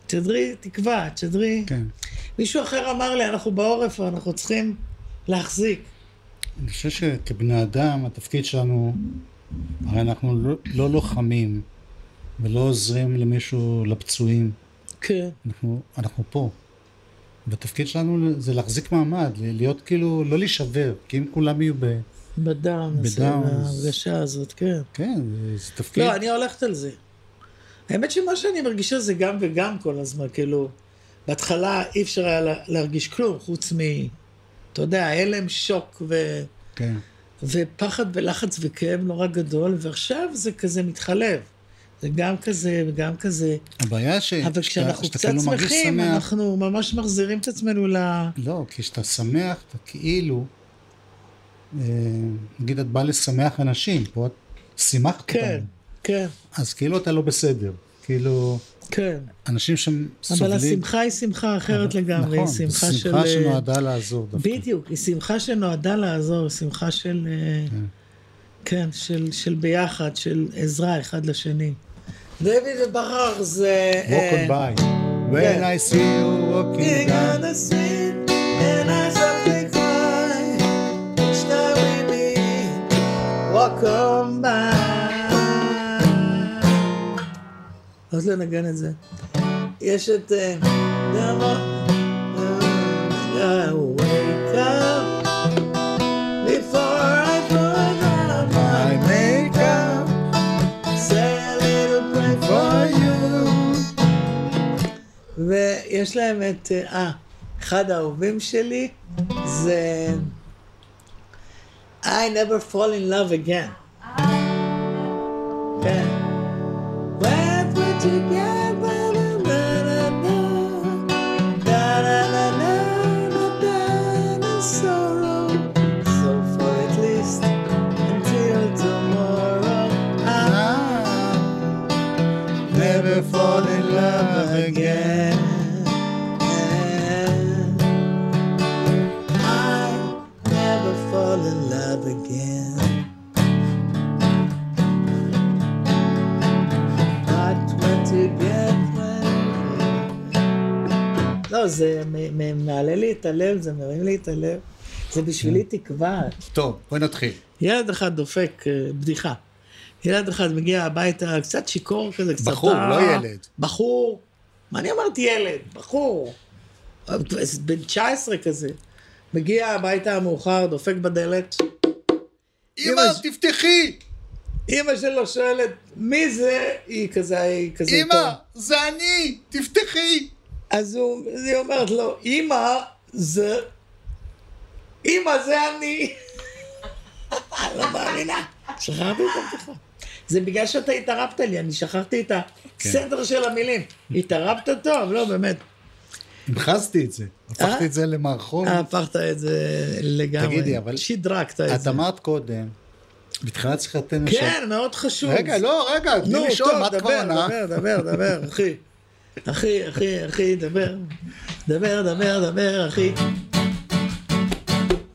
תשדרי 0.07 0.55
תקווה, 0.59 1.09
תשדרי... 1.15 1.63
כן. 1.67 1.83
מישהו 2.39 2.63
אחר 2.63 2.91
אמר 2.91 3.15
לי, 3.15 3.25
אנחנו 3.25 3.51
בעורף, 3.51 3.99
אנחנו 3.99 4.33
צריכים 4.33 4.75
להחזיק. 5.27 5.81
אני 6.61 6.69
חושב 6.69 6.89
שכבני 6.89 7.63
אדם, 7.63 8.05
התפקיד 8.05 8.45
שלנו, 8.45 8.95
הרי 9.87 10.01
אנחנו 10.01 10.35
לא, 10.43 10.55
לא 10.73 10.89
לוחמים 10.89 11.61
ולא 12.39 12.59
עוזרים 12.59 13.17
למישהו, 13.17 13.85
לפצועים. 13.85 14.51
כן. 15.01 15.29
אנחנו, 15.47 15.79
אנחנו 15.97 16.23
פה. 16.29 16.49
והתפקיד 17.47 17.87
שלנו 17.87 18.41
זה 18.41 18.53
להחזיק 18.53 18.91
מעמד, 18.91 19.31
להיות 19.37 19.81
כאילו, 19.81 20.23
לא 20.23 20.37
להישבר, 20.37 20.93
כי 21.07 21.17
אם 21.17 21.25
כולם 21.33 21.61
יהיו 21.61 21.73
ב... 21.79 21.99
בדם, 22.37 22.95
בדם, 23.01 23.41
אז- 23.45 23.85
ההרגשה 23.85 24.19
הזאת, 24.19 24.53
כן. 24.53 24.81
כן, 24.93 25.21
זה- 25.55 25.71
תפקיד. 25.75 26.03
לא, 26.03 26.15
אני 26.15 26.29
הולכת 26.29 26.63
על 26.63 26.73
זה. 26.73 26.91
האמת 27.89 28.11
שמה 28.11 28.35
שאני 28.35 28.61
מרגישה 28.61 28.99
זה 28.99 29.13
גם 29.13 29.37
וגם 29.39 29.79
כל 29.79 29.99
הזמן, 29.99 30.25
כאילו, 30.33 30.69
בהתחלה 31.27 31.83
אי 31.95 32.01
אפשר 32.01 32.25
היה 32.25 32.41
לה- 32.41 32.63
להרגיש 32.67 33.07
כלום, 33.07 33.39
חוץ 33.39 33.73
מ... 33.73 33.77
אתה 34.73 34.81
יודע, 34.81 35.07
הלם, 35.07 35.49
שוק 35.49 36.01
ו... 36.07 36.15
כן. 36.75 36.93
ופחד 37.43 38.05
ולחץ 38.13 38.57
וכאב 38.61 38.99
נורא 39.03 39.27
גדול, 39.27 39.75
ועכשיו 39.79 40.29
זה 40.33 40.51
כזה 40.51 40.83
מתחלב. 40.83 41.39
זה 42.01 42.09
גם 42.15 42.37
כזה 42.37 42.83
וגם 42.87 43.17
כזה. 43.17 43.57
הבעיה 43.79 44.21
ש... 44.21 44.33
אבל 44.33 44.61
כשאנחנו 44.61 45.09
קצת 45.09 45.21
כאילו 45.29 45.41
שמחים, 45.41 45.99
שמח- 45.99 46.13
אנחנו 46.13 46.57
ממש 46.57 46.93
מחזירים 46.93 47.39
את 47.39 47.47
עצמנו 47.47 47.87
ל... 47.87 47.97
לא, 48.37 48.65
כי 48.69 48.81
כשאתה 48.81 49.03
שמח, 49.03 49.57
אתה 49.69 49.77
כאילו, 49.85 50.45
אה, 51.79 51.85
נגיד 52.59 52.79
את 52.79 52.87
באה 52.87 53.03
לשמח 53.03 53.59
אנשים, 53.59 54.05
פה 54.05 54.25
את 54.25 54.31
שימחת 54.77 55.23
כן, 55.27 55.53
אותם, 55.55 55.65
כן, 56.03 56.27
אז 56.57 56.73
כאילו 56.73 56.97
אתה 56.97 57.11
לא 57.11 57.21
בסדר, 57.21 57.71
כאילו, 58.03 58.59
כן. 58.91 59.17
אנשים 59.49 59.77
שם 59.77 59.91
אבל 59.95 60.07
סובלים, 60.23 60.55
השמחה 60.55 60.99
היא 60.99 61.11
שמחה 61.11 61.57
אחרת 61.57 61.95
לגמרי, 61.95 62.37
היא 62.37 62.43
נכון, 62.43 62.55
שמחה 62.57 62.91
של... 62.91 62.97
שמחה 62.97 63.27
שנועדה 63.27 63.79
לעזור 63.79 64.27
דווקא, 64.31 64.49
בדיוק, 64.49 64.87
היא 64.87 64.97
שמחה 64.97 65.39
שנועדה 65.39 65.95
לעזור, 65.95 66.49
שמחה 66.49 66.91
של... 66.91 67.27
אה, 67.31 67.77
כן, 68.65 68.89
של, 68.91 69.31
של 69.31 69.53
ביחד, 69.53 70.15
של 70.15 70.47
עזרה 70.55 70.99
אחד 70.99 71.25
לשני. 71.25 71.73
דויד 72.41 72.63
ובחר 72.87 73.43
זה... 73.43 73.91
walk 74.07 74.33
on 74.33 74.51
by, 74.51 74.81
when 75.31 75.41
כן. 75.41 75.63
I 75.63 75.77
see 75.77 75.95
you 75.95 76.51
walking 76.51 76.79
King 76.79 77.07
down, 77.07 77.35
on 77.35 77.41
the 77.41 77.53
street, 77.55 78.31
and 78.67 78.89
I 78.91 79.09
softly 79.19 79.63
cry, 79.75 80.41
each 81.25 81.41
time 81.49 81.77
we 82.09 82.35
meet, 82.35 82.93
walk 83.53 83.83
on 83.83 84.41
by. 84.41 84.80
אז 88.11 88.27
לנגן 88.27 88.65
את 88.65 88.77
זה. 88.77 88.91
יש 89.81 90.09
את... 90.09 90.31
אה, 90.31 90.55
ויש 105.37 106.17
להם 106.17 106.41
את, 106.49 106.71
אה, 106.71 106.83
אה, 106.93 107.11
אחד 107.59 107.91
האהובים 107.91 108.39
שלי 108.39 108.89
זה 109.45 110.07
I 112.03 112.07
never 112.07 112.73
fall 112.73 112.91
in 112.93 113.09
love 113.11 113.31
again. 113.31 113.69
אה. 114.03 114.15
כן. 115.83 116.30
together. 118.01 118.90
זה 151.81 152.03
מעלה 152.55 152.95
לי 152.95 153.11
את 153.11 153.25
הלב, 153.25 153.61
זה 153.61 153.73
מרים 153.73 154.03
לי 154.03 154.15
את 154.15 154.27
הלב. 154.27 154.59
זה 155.11 155.21
בשבילי 155.21 155.63
תקווה. 155.63 156.21
טוב, 156.53 156.79
בואי 156.89 157.01
נתחיל. 157.01 157.31
ילד 157.61 157.89
אחד 157.89 158.15
דופק 158.15 158.63
אה, 158.67 158.93
בדיחה. 158.93 159.33
ילד 160.05 160.27
אחד 160.27 160.53
מגיע 160.53 160.83
הביתה 160.83 161.37
קצת 161.41 161.67
שיכור 161.67 162.11
כזה, 162.13 162.33
קצת... 162.33 162.51
בחור, 162.51 162.73
לא 162.73 163.01
ילד. 163.01 163.47
בחור. 163.59 164.19
מה 164.71 164.79
אני 164.79 164.91
אמרתי 164.91 165.21
ילד? 165.21 165.59
בחור. 165.73 166.33
בן 167.65 167.83
19 167.85 168.37
כזה. 168.37 168.69
מגיע 169.33 169.67
הביתה 169.67 170.15
המאוחר, 170.15 170.65
דופק 170.65 170.95
בדלת. 170.95 171.55
אמא, 172.79 173.01
אמא, 173.01 173.01
תפתחי! 173.23 173.97
אימא 174.69 174.95
שלו 174.95 175.27
שואלת, 175.27 175.71
מי 175.95 176.31
זה? 176.31 176.75
היא 176.87 177.09
כזה, 177.09 177.41
היא 177.41 177.71
כזה 177.75 177.95
אמא. 177.95 178.31
זה 178.53 178.87
אני! 178.87 179.37
תפתחי! 179.49 180.27
אז 180.71 180.95
הוא, 180.95 181.25
היא 181.45 181.55
אומרת 181.55 181.89
לו, 181.89 182.17
אמא, 182.25 182.79
זה... 183.13 183.59
אמא, 185.05 185.43
זה 185.45 185.57
אני. 185.69 186.13
לא 187.77 187.91
מאמינה. 187.93 188.45
שכחתי 188.79 189.03
את 189.03 189.53
הבדיחה. 189.53 189.71
זה 190.27 190.41
בגלל 190.41 190.67
שאתה 190.67 190.91
התערבת 190.91 191.39
לי, 191.39 191.59
אני 191.59 191.71
שכחתי 191.71 192.21
את 192.21 192.31
הסדר 192.79 193.23
של 193.23 193.43
המילים. 193.43 193.81
התערבת 194.15 194.69
טוב, 194.83 195.11
לא, 195.11 195.25
באמת. 195.25 195.55
המחזתי 196.47 197.05
את 197.05 197.11
זה, 197.11 197.25
הפכתי 197.49 197.85
את 197.85 197.93
זה 197.93 198.05
למערכון. 198.05 198.67
אה, 198.67 198.79
הפכת 198.79 199.15
את 199.15 199.39
זה 199.39 199.85
לגמרי. 200.01 200.47
תגידי, 200.47 200.77
אבל... 200.77 200.97
שדרגת 200.97 201.61
את 201.61 201.61
את 201.61 201.81
זה. 201.81 201.89
אמרת 201.89 202.19
קודם, 202.19 202.67
בתחילת 203.43 203.81
שיחתנו 203.81 204.27
כן, 204.31 204.65
מאוד 204.69 204.95
חשוב. 204.95 205.29
רגע, 205.29 205.57
לא, 205.57 205.87
רגע, 205.95 206.19
תני 206.19 206.33
נו, 206.33 206.45
לשאול, 206.45 206.71
טוב, 206.71 206.79
מה 206.79 206.87
את 206.87 206.95
כבר 206.95 207.17
עונה? 207.17 207.47
דבר, 207.47 207.65
דבר, 207.65 208.01
דבר, 208.01 208.47
אחי. 208.49 208.75
אחי, 209.45 209.89
אחי, 209.89 210.25
אחי, 210.25 210.55
דבר. 210.55 210.95
דבר, 211.67 212.01
דבר, 212.01 212.51
דבר, 212.51 212.87
אחי. 212.87 213.13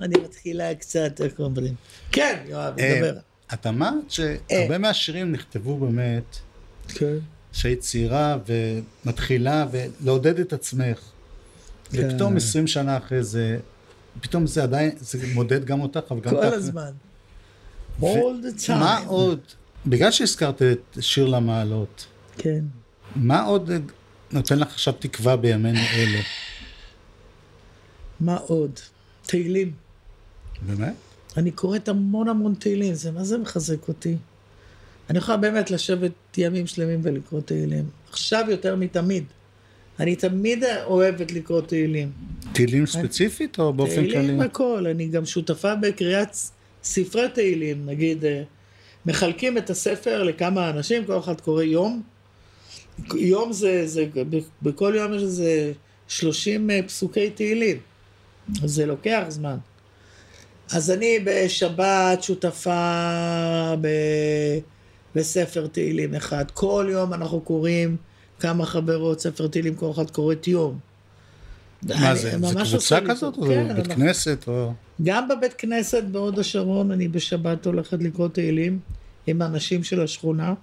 אני 0.01 0.15
מתחילה 0.25 0.75
קצת, 0.75 1.21
איך 1.21 1.41
אומרים? 1.41 1.75
כן, 2.13 2.45
יואב, 2.49 2.75
אה, 2.79 2.99
דבר. 3.01 3.19
את 3.55 3.67
אמרת 3.67 4.11
שהרבה 4.11 4.79
מהשירים 4.79 5.33
נכתבו 5.33 5.77
באמת, 5.79 6.37
כן. 6.89 7.17
שהיית 7.53 7.81
צעירה 7.81 8.39
ומתחילה 8.47 9.67
ולעודד 9.71 10.41
את 10.41 10.53
עצמך. 10.53 11.01
כן. 11.93 12.09
ופתאום 12.11 12.37
20 12.37 12.67
שנה 12.67 12.97
אחרי 12.97 13.23
זה, 13.23 13.59
פתאום 14.21 14.47
זה 14.47 14.63
עדיין, 14.63 14.91
זה 15.01 15.19
מודד 15.35 15.65
גם 15.65 15.81
אותך, 15.81 16.01
אבל 16.11 16.21
גם 16.21 16.31
כל 16.31 16.37
אותך. 16.37 16.53
הזמן. 16.53 16.91
all 18.01 18.05
the 18.05 18.67
time. 18.67 18.73
מה 18.73 18.99
עוד, 19.07 19.41
בגלל 19.87 20.11
שהזכרת 20.11 20.63
את 20.63 20.99
שיר 21.01 21.27
למעלות, 21.27 22.07
כן. 22.39 22.61
מה 23.17 23.43
עוד 23.43 23.71
נותן 24.37 24.59
לך 24.59 24.69
עכשיו 24.69 24.95
תקווה 24.99 25.37
בימינו 25.37 25.79
אלה? 25.95 26.21
מה 28.21 28.37
עוד? 28.37 28.71
תהילים. 29.27 29.73
באמת? 30.67 30.95
אני 31.37 31.51
קוראת 31.51 31.89
המון 31.89 32.29
המון 32.29 32.55
תהילים, 32.55 32.95
זה 32.95 33.11
מה 33.11 33.25
זה 33.25 33.39
מחזק 33.39 33.89
אותי. 33.89 34.17
אני 35.11 35.19
יכולה 35.19 35.37
באמת 35.37 35.71
לשבת 35.71 36.13
ימים 36.37 36.67
שלמים 36.67 37.01
ולקרוא 37.03 37.41
תהילים. 37.41 37.85
עכשיו 38.11 38.45
יותר 38.49 38.77
מתמיד. 38.77 39.25
אני 40.01 40.17
תמיד 40.17 40.65
אוהבת 40.85 41.33
לקרוא 41.33 41.61
תהילים. 41.61 42.13
תהילים 42.53 42.87
ספציפית 42.87 43.59
או 43.59 43.73
באופן 43.73 43.95
כללי? 43.95 44.13
תהילים 44.13 44.41
הכל, 44.41 44.87
אני 44.91 45.09
גם 45.09 45.25
שותפה 45.27 45.75
בקריאת 45.75 46.37
ספרי 46.83 47.29
תהילים, 47.35 47.87
נגיד, 47.87 48.25
אה, 48.25 48.43
מחלקים 49.07 49.59
את 49.59 49.71
הספר 49.71 50.23
לכמה 50.23 50.71
אנשים, 50.71 51.05
כל 51.05 51.19
אחד 51.19 51.41
קורא 51.41 51.63
יום. 51.63 52.03
יום 53.15 53.53
זה, 53.53 53.87
זה 53.87 54.07
בכל 54.63 54.93
יום 54.97 55.15
יש 55.15 55.23
איזה 55.23 55.73
30 56.09 56.71
אה, 56.71 56.81
פסוקי 56.87 57.31
תהילים, 57.31 57.77
זה 58.65 58.87
לוקח 58.87 59.25
זמן. 59.29 59.57
אז 60.73 60.91
אני 60.91 61.19
בשבת 61.25 62.23
שותפה 62.23 63.75
ב... 63.81 63.89
בספר 65.15 65.67
תהילים 65.67 66.15
אחד. 66.15 66.45
כל 66.55 66.87
יום 66.91 67.15
אנחנו 67.15 67.41
קוראים 67.41 67.97
כמה 68.41 68.67
חברות 68.67 69.21
ספר 69.21 69.47
תהילים, 69.47 69.75
כל 69.75 69.91
אחד 69.91 70.11
קוראת 70.11 70.49
יום. 70.49 70.79
מה 71.83 72.15
זה, 72.15 72.31
זה 72.41 72.55
קבוצה 72.71 72.99
כזאת? 73.09 73.35
טוב. 73.35 73.45
או 73.45 73.49
כן, 73.51 73.69
בית 73.75 73.87
אנחנו- 73.87 74.05
כנסת? 74.05 74.45
או... 74.49 74.73
גם 75.03 75.29
בבית 75.29 75.53
כנסת 75.53 76.03
בהוד 76.05 76.39
השרון 76.39 76.91
אני 76.91 77.09
בשבת 77.09 77.67
הולכת 77.67 77.99
לקרוא 78.03 78.29
תהילים 78.29 78.79
עם 79.27 79.43
האנשים 79.43 79.85
של 79.85 80.03
השכונה 80.03 80.55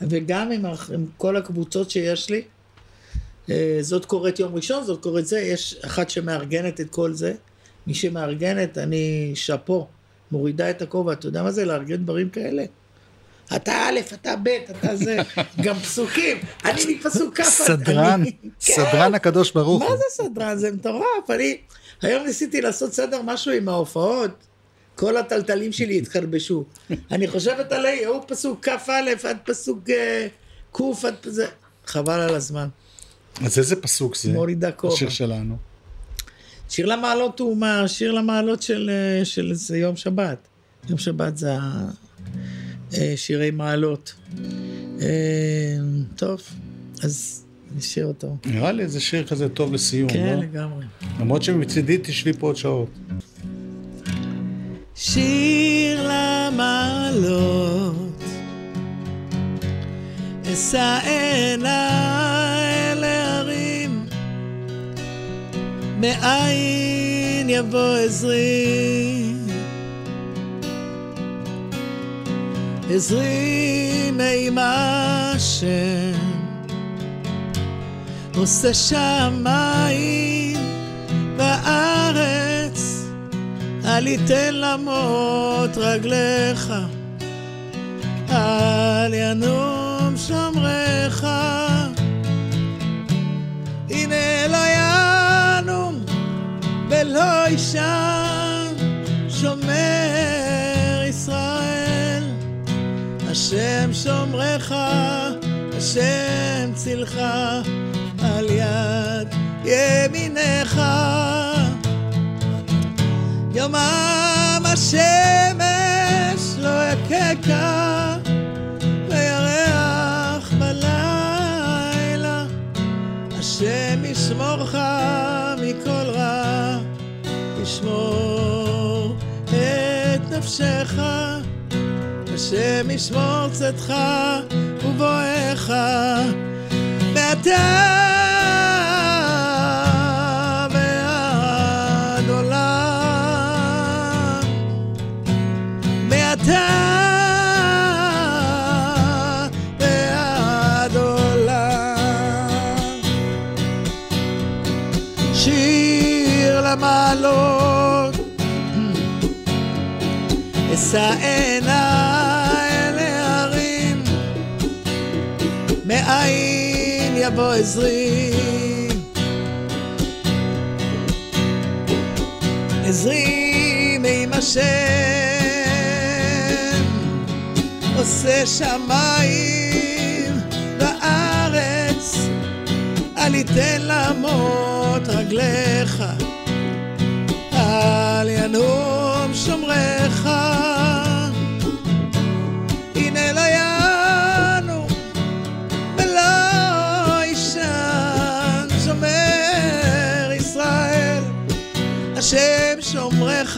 וגם 0.00 0.50
עם, 0.50 0.66
עם 0.66 1.06
כל 1.16 1.36
הקבוצות 1.36 1.90
שיש 1.90 2.30
לי. 2.30 2.42
אה, 3.50 3.78
זאת 3.80 4.04
קוראת 4.04 4.38
יום 4.38 4.54
ראשון, 4.54 4.84
זאת 4.84 5.02
קוראת 5.02 5.26
זה, 5.26 5.40
יש 5.40 5.76
אחת 5.84 6.10
שמארגנת 6.10 6.80
את 6.80 6.90
כל 6.90 7.12
זה. 7.12 7.34
מי 7.86 7.94
שמארגנת, 7.94 8.78
אני 8.78 9.32
שאפו, 9.34 9.86
מורידה 10.32 10.70
את 10.70 10.82
הכובע, 10.82 11.12
אתה 11.12 11.26
יודע 11.26 11.42
מה 11.42 11.50
זה 11.50 11.64
לארגן 11.64 11.96
דברים 11.96 12.30
כאלה? 12.30 12.64
אתה 13.56 13.72
א', 13.72 14.00
אתה 14.14 14.36
ב', 14.36 14.48
אתה 14.48 14.96
זה, 14.96 15.16
גם 15.64 15.74
פסוקים, 15.74 16.38
אני 16.64 16.94
מפסוק 16.94 17.40
כ', 17.40 17.42
סדרן, 17.42 18.22
כן. 18.40 18.48
סדרן 18.60 19.14
הקדוש 19.14 19.52
ברוך 19.52 19.82
מה 19.82 19.88
הוא. 19.88 19.96
זה 19.96 20.04
סדרן? 20.10 20.56
זה 20.56 20.72
מטורף. 20.72 21.30
אני 21.30 21.56
היום 22.02 22.26
ניסיתי 22.26 22.60
לעשות 22.60 22.92
סדר 22.92 23.22
משהו 23.22 23.52
עם 23.52 23.68
ההופעות. 23.68 24.30
כל 25.00 25.16
הטלטלים 25.16 25.72
שלי 25.72 25.98
התחרבשו. 25.98 26.64
אני 27.10 27.28
חושבת 27.28 27.72
עלי, 27.72 28.04
הוא 28.04 28.20
פסוק 28.26 28.68
כ"א 28.68 29.28
עד 29.28 29.36
פסוק 29.44 29.90
אה, 29.90 30.26
ק' 30.72 31.04
עד 31.04 31.14
זה. 31.22 31.46
חבל 31.86 32.20
על 32.20 32.34
הזמן. 32.34 32.68
אז 33.44 33.58
איזה 33.58 33.76
פסוק 33.76 34.16
זה? 34.16 34.32
מורידה 34.32 34.72
כובע. 34.72 34.94
השיר 34.94 35.08
שלנו. 35.08 35.56
שיר 36.68 36.86
למעלות 36.86 37.40
הוא 37.40 37.56
מה? 37.56 37.88
שיר 37.88 38.12
למעלות 38.12 38.62
של, 38.62 38.90
אה, 38.92 39.24
של 39.24 39.54
זה 39.54 39.78
יום 39.78 39.96
שבת. 39.96 40.38
יום 40.88 40.98
שבת 40.98 41.36
זה 41.36 41.52
אה, 42.94 43.12
שירי 43.16 43.50
מעלות. 43.50 44.14
טוב, 46.16 46.42
אז 47.02 47.44
נשאיר 47.76 48.06
אותו. 48.06 48.36
נראה 48.46 48.72
לי 48.72 48.82
איזה 48.82 49.00
שיר 49.00 49.26
כזה 49.26 49.48
טוב 49.48 49.72
לסיום, 49.72 50.10
כן, 50.10 50.34
לא? 50.36 50.42
לגמרי. 50.42 50.84
למרות 51.20 51.42
שמצידי 51.42 51.98
תשבי 52.02 52.32
פה 52.32 52.46
עוד 52.46 52.56
שעות. 52.56 52.88
שיר 55.02 56.08
למעלות, 56.08 57.54
אשא 60.52 60.98
עיניי 61.02 62.94
להרים, 62.94 64.06
מאין 66.00 67.48
יבוא 67.48 67.96
עזרי, 67.96 69.34
עזרי 72.90 74.10
מעם 74.12 74.58
השם, 74.58 76.18
עושה 78.36 78.74
שמיים 78.74 80.56
בארץ. 81.36 82.49
אל 83.84 84.06
יתן 84.06 84.54
למות 84.54 85.76
רגליך, 85.76 86.72
אל 88.30 89.14
ינום 89.14 90.14
שומריך. 90.28 91.26
הנה 93.90 94.46
לא 94.48 94.58
ינום 94.76 96.04
ולא 96.88 97.48
יישן, 97.48 98.74
שומר 99.28 101.02
ישראל. 101.08 102.22
השם 103.30 103.90
שומרך, 103.92 104.74
השם 105.76 106.72
צילך, 106.74 107.20
על 108.22 108.46
יד 108.50 109.28
ימינך. 109.64 110.80
יומם 113.54 114.62
השמש 114.64 115.00
לא 116.58 116.82
יככה 116.84 118.16
וירח 119.08 120.52
בלילה. 120.58 122.44
השם 123.38 124.04
ישמורך 124.04 124.74
מכל 125.56 125.90
רע 125.90 126.78
ישמור 127.62 129.16
את 129.44 130.30
נפשך. 130.30 130.94
השם 132.34 132.90
ישמור 132.90 133.48
צאתך 133.52 133.94
ובואך. 134.84 135.72
מעתה 137.14 137.90
אשא 160.90 161.14
עיניי 161.20 162.92
להרים. 162.92 164.04
מאין 165.84 167.16
יבוא 167.16 167.52
עזרי? 167.52 168.32
עזרי 172.84 173.98
מעם 174.00 174.32
השם. 174.32 174.60
עושה 177.96 178.46
שמיים 178.46 180.40
בארץ 180.78 182.16
אל 183.18 183.34
יתן 183.34 183.80
למות 183.80 185.08
רגליך. 185.08 186.02
אל 187.52 188.28
ינום 188.28 188.99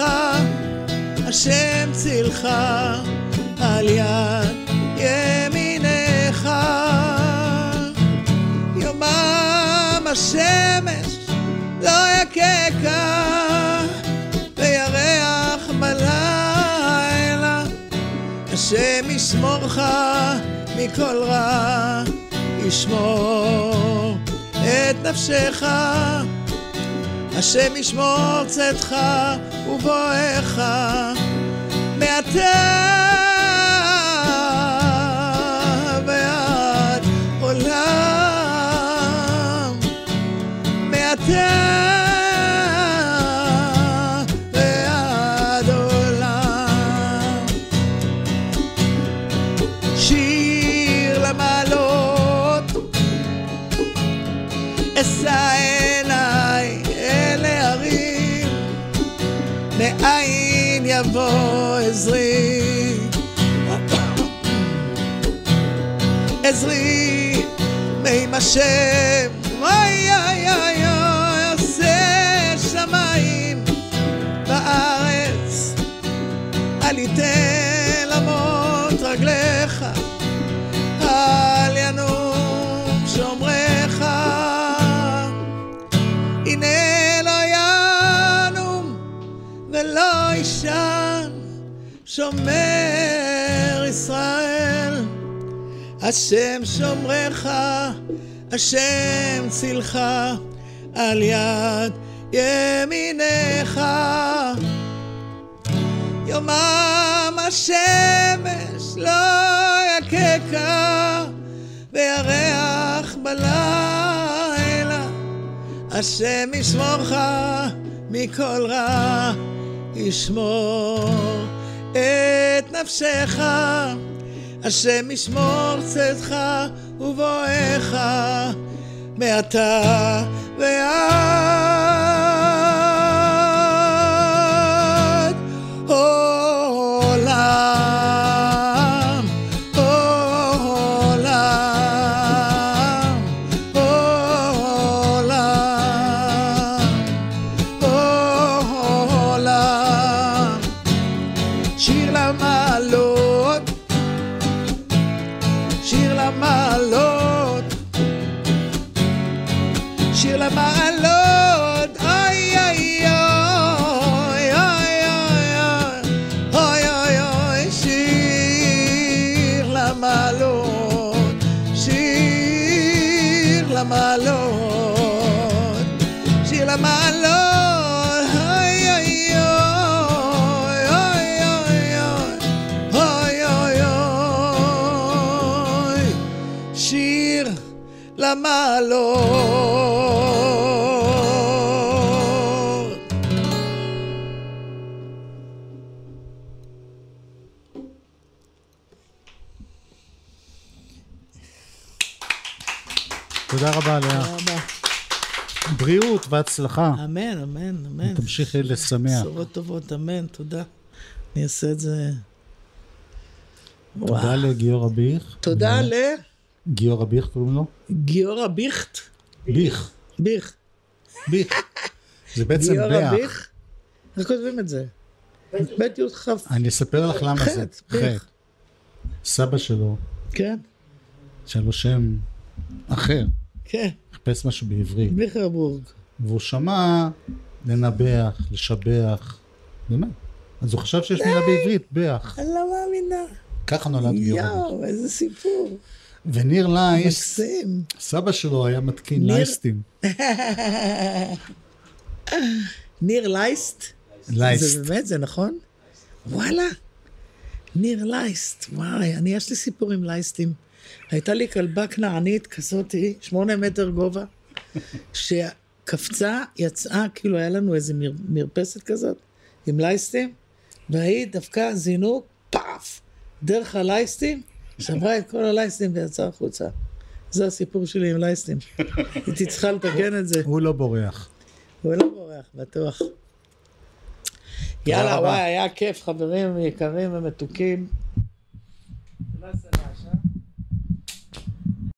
שומרך, 0.03 1.29
השם 1.29 1.91
צילך, 1.93 2.49
על 3.61 3.89
יד 3.89 4.71
ימינך. 4.97 6.49
יומם 8.77 10.07
השמש 10.07 11.27
לא 11.83 11.91
יככה, 12.23 13.83
וירח 14.57 15.71
בלילה. 15.81 17.65
השם 18.53 19.11
ישמורך 19.11 19.81
מכל 20.77 21.23
רע, 21.27 22.03
ישמור 22.67 24.17
את 24.63 25.07
נפשך. 25.07 25.63
השם 27.37 27.77
ישמור 27.77 28.45
צאתך 28.47 28.97
ובואך 29.69 30.61
מעתה 31.99 32.53
ועד 36.07 37.03
עולם. 37.41 37.73
מעתה 40.91 41.62
עזרי 66.63 67.43
מעם 68.03 68.35
השם. 68.35 69.31
וואי 69.59 70.09
אוי 70.09 70.51
אוי 70.51 70.85
אוי 70.87 71.53
עושה 71.53 72.55
שמיים 72.71 73.65
בארץ. 74.49 75.75
אל 76.83 76.99
ייתן 76.99 78.09
למות 78.09 79.03
רגליך 79.03 79.85
אל 81.03 81.77
ינום 81.77 83.07
שומרך 83.07 84.05
הנה 86.47 87.23
לא 87.25 87.39
ינום 87.55 88.97
ולא 89.71 90.33
יישן 90.35 91.31
שומר 92.05 93.85
ישראל 93.89 94.42
השם 96.05 96.61
שומרך, 96.65 97.49
השם 98.53 99.49
צילך, 99.49 99.99
על 100.95 101.23
יד 101.23 101.93
ימינך. 102.33 103.81
יומם 106.27 107.39
השמש 107.49 108.97
לא 108.97 109.11
יככה, 109.99 111.25
וירח 111.93 113.17
בלילה. 113.23 115.07
השם 115.91 116.51
ישמורך 116.55 117.13
מכל 118.11 118.67
רע, 118.69 119.33
ישמור 119.95 121.11
את 121.91 122.73
נפשך. 122.73 123.39
השם 124.65 125.11
ישמור 125.11 125.77
צאתך 125.87 126.35
ובואך 127.01 127.97
מעתה 129.17 129.83
ועד 130.59 132.12
למעלות. 188.81 190.33
תודה 203.49 203.71
רבה, 203.71 203.99
לאה. 204.01 204.37
בריאות 205.79 206.27
והצלחה. 206.29 206.95
אמן, 207.05 207.39
אמן, 207.43 207.87
אמן. 207.87 208.15
תמשיכי 208.15 208.63
לשמח. 208.63 209.21
בשורות 209.21 209.53
טובות, 209.53 209.93
אמן, 209.93 210.27
תודה. 210.27 210.63
אני 211.37 211.43
אעשה 211.43 211.71
את 211.71 211.81
זה... 211.81 212.11
תודה. 214.07 214.37
לגיורא 214.37 214.89
ביך. 214.89 215.37
תודה 215.41 215.81
גיורא 216.69 217.05
ביך 217.05 217.27
קוראים 217.27 217.55
לו? 217.55 217.67
לגיורא 217.91 218.47
ביכט. 218.47 218.99
ביך. 219.45 219.91
ביך. 220.19 220.55
ביך. 221.29 221.53
זה 222.35 222.45
בעצם 222.45 222.73
גיורא 222.73 222.89
ביח. 222.89 223.13
ביך? 223.13 223.49
איך 224.17 224.29
כותבים 224.29 224.59
את 224.59 224.69
זה? 224.69 224.85
בית 225.79 225.99
י"כ. 225.99 226.29
אני 226.51 226.69
אספר 226.69 227.07
לך 227.07 227.23
למה 227.23 227.45
זה. 227.45 227.67
חטא. 227.91 228.17
סבא 229.25 229.59
שלו, 229.59 229.97
כן, 230.33 230.59
שהיה 231.47 231.65
לו 231.65 231.73
שם 231.73 232.17
אחר, 232.89 233.25
כן. 233.65 233.89
חיפש 234.13 234.47
משהו 234.47 234.67
בעברית, 234.67 235.13
ביכרבורג. 235.13 235.83
והוא 236.21 236.41
שמע 236.41 237.09
לנבח, 237.67 238.41
לשבח, 238.51 239.39
באמת. 239.89 240.09
אז 240.63 240.73
הוא 240.73 240.81
חשב 240.81 241.03
שיש 241.03 241.21
מילה 241.21 241.41
בעברית, 241.41 241.83
ביח. 241.91 242.39
אני 242.39 242.49
לא 242.55 242.71
מאמינה. 242.73 243.23
ככה 243.67 243.89
נולד 243.89 244.15
גיורא. 244.15 244.41
יואו, 244.41 244.85
איזה 244.85 245.09
סיפור. 245.09 245.79
וניר 246.27 246.67
לייס. 246.67 247.41
סבא 248.01 248.33
שלו 248.33 248.67
היה 248.67 248.81
מתקין 248.81 249.27
ניר- 249.27 249.35
לייסטים. 249.37 249.83
ניר 253.03 253.29
לייסט? 253.29 253.85
לייסט. 254.29 254.65
זה 254.65 254.83
באמת, 254.85 255.07
זה 255.07 255.19
נכון? 255.19 255.59
וואלה. 256.27 256.63
ניר 257.77 258.05
לייסט, 258.05 258.67
וואי, 258.73 259.15
אני, 259.15 259.35
יש 259.35 259.51
לי 259.51 259.57
סיפור 259.57 259.93
עם 259.93 260.05
לייסטים. 260.05 260.53
הייתה 261.11 261.35
לי 261.35 261.49
כלבה 261.49 261.87
כנענית 261.87 262.47
כזאתי, 262.47 263.15
שמונה 263.21 263.57
מטר 263.57 263.91
גובה, 263.91 264.25
שקפצה, 265.13 266.43
יצאה, 266.57 267.07
כאילו 267.15 267.39
היה 267.39 267.49
לנו 267.51 267.75
איזה 267.75 267.95
מר, 267.95 268.13
מרפסת 268.29 268.83
כזאת, 268.83 269.17
עם 269.67 269.81
לייסטים, 269.81 270.33
והיא 270.91 271.27
דווקא 271.27 271.75
זינוק, 271.75 272.27
פאף, 272.51 273.01
דרך 273.43 273.77
הלייסטים, 273.77 274.43
שברה 274.83 275.19
את 275.19 275.31
כל 275.31 275.45
הלייסטים 275.45 275.91
ויצאה 275.95 276.27
החוצה. 276.27 276.69
זה 277.31 277.47
הסיפור 277.47 277.87
שלי 277.87 278.11
עם 278.11 278.17
לייסטים. 278.17 278.59
הייתי 279.27 279.47
צריכה 279.47 279.73
לתקן 279.73 280.19
את 280.19 280.29
זה. 280.29 280.43
הוא 280.45 280.61
לא 280.61 280.73
בורח. 280.73 281.29
הוא 281.83 281.95
לא 281.95 282.09
בורח, 282.15 282.45
בטוח. 282.55 283.03
יאללה, 284.87 285.21
וואי, 285.21 285.41
היה 285.41 285.69
כיף, 285.69 286.03
חברים 286.03 286.59
יקרים 286.59 287.15
ומתוקים. 287.15 287.87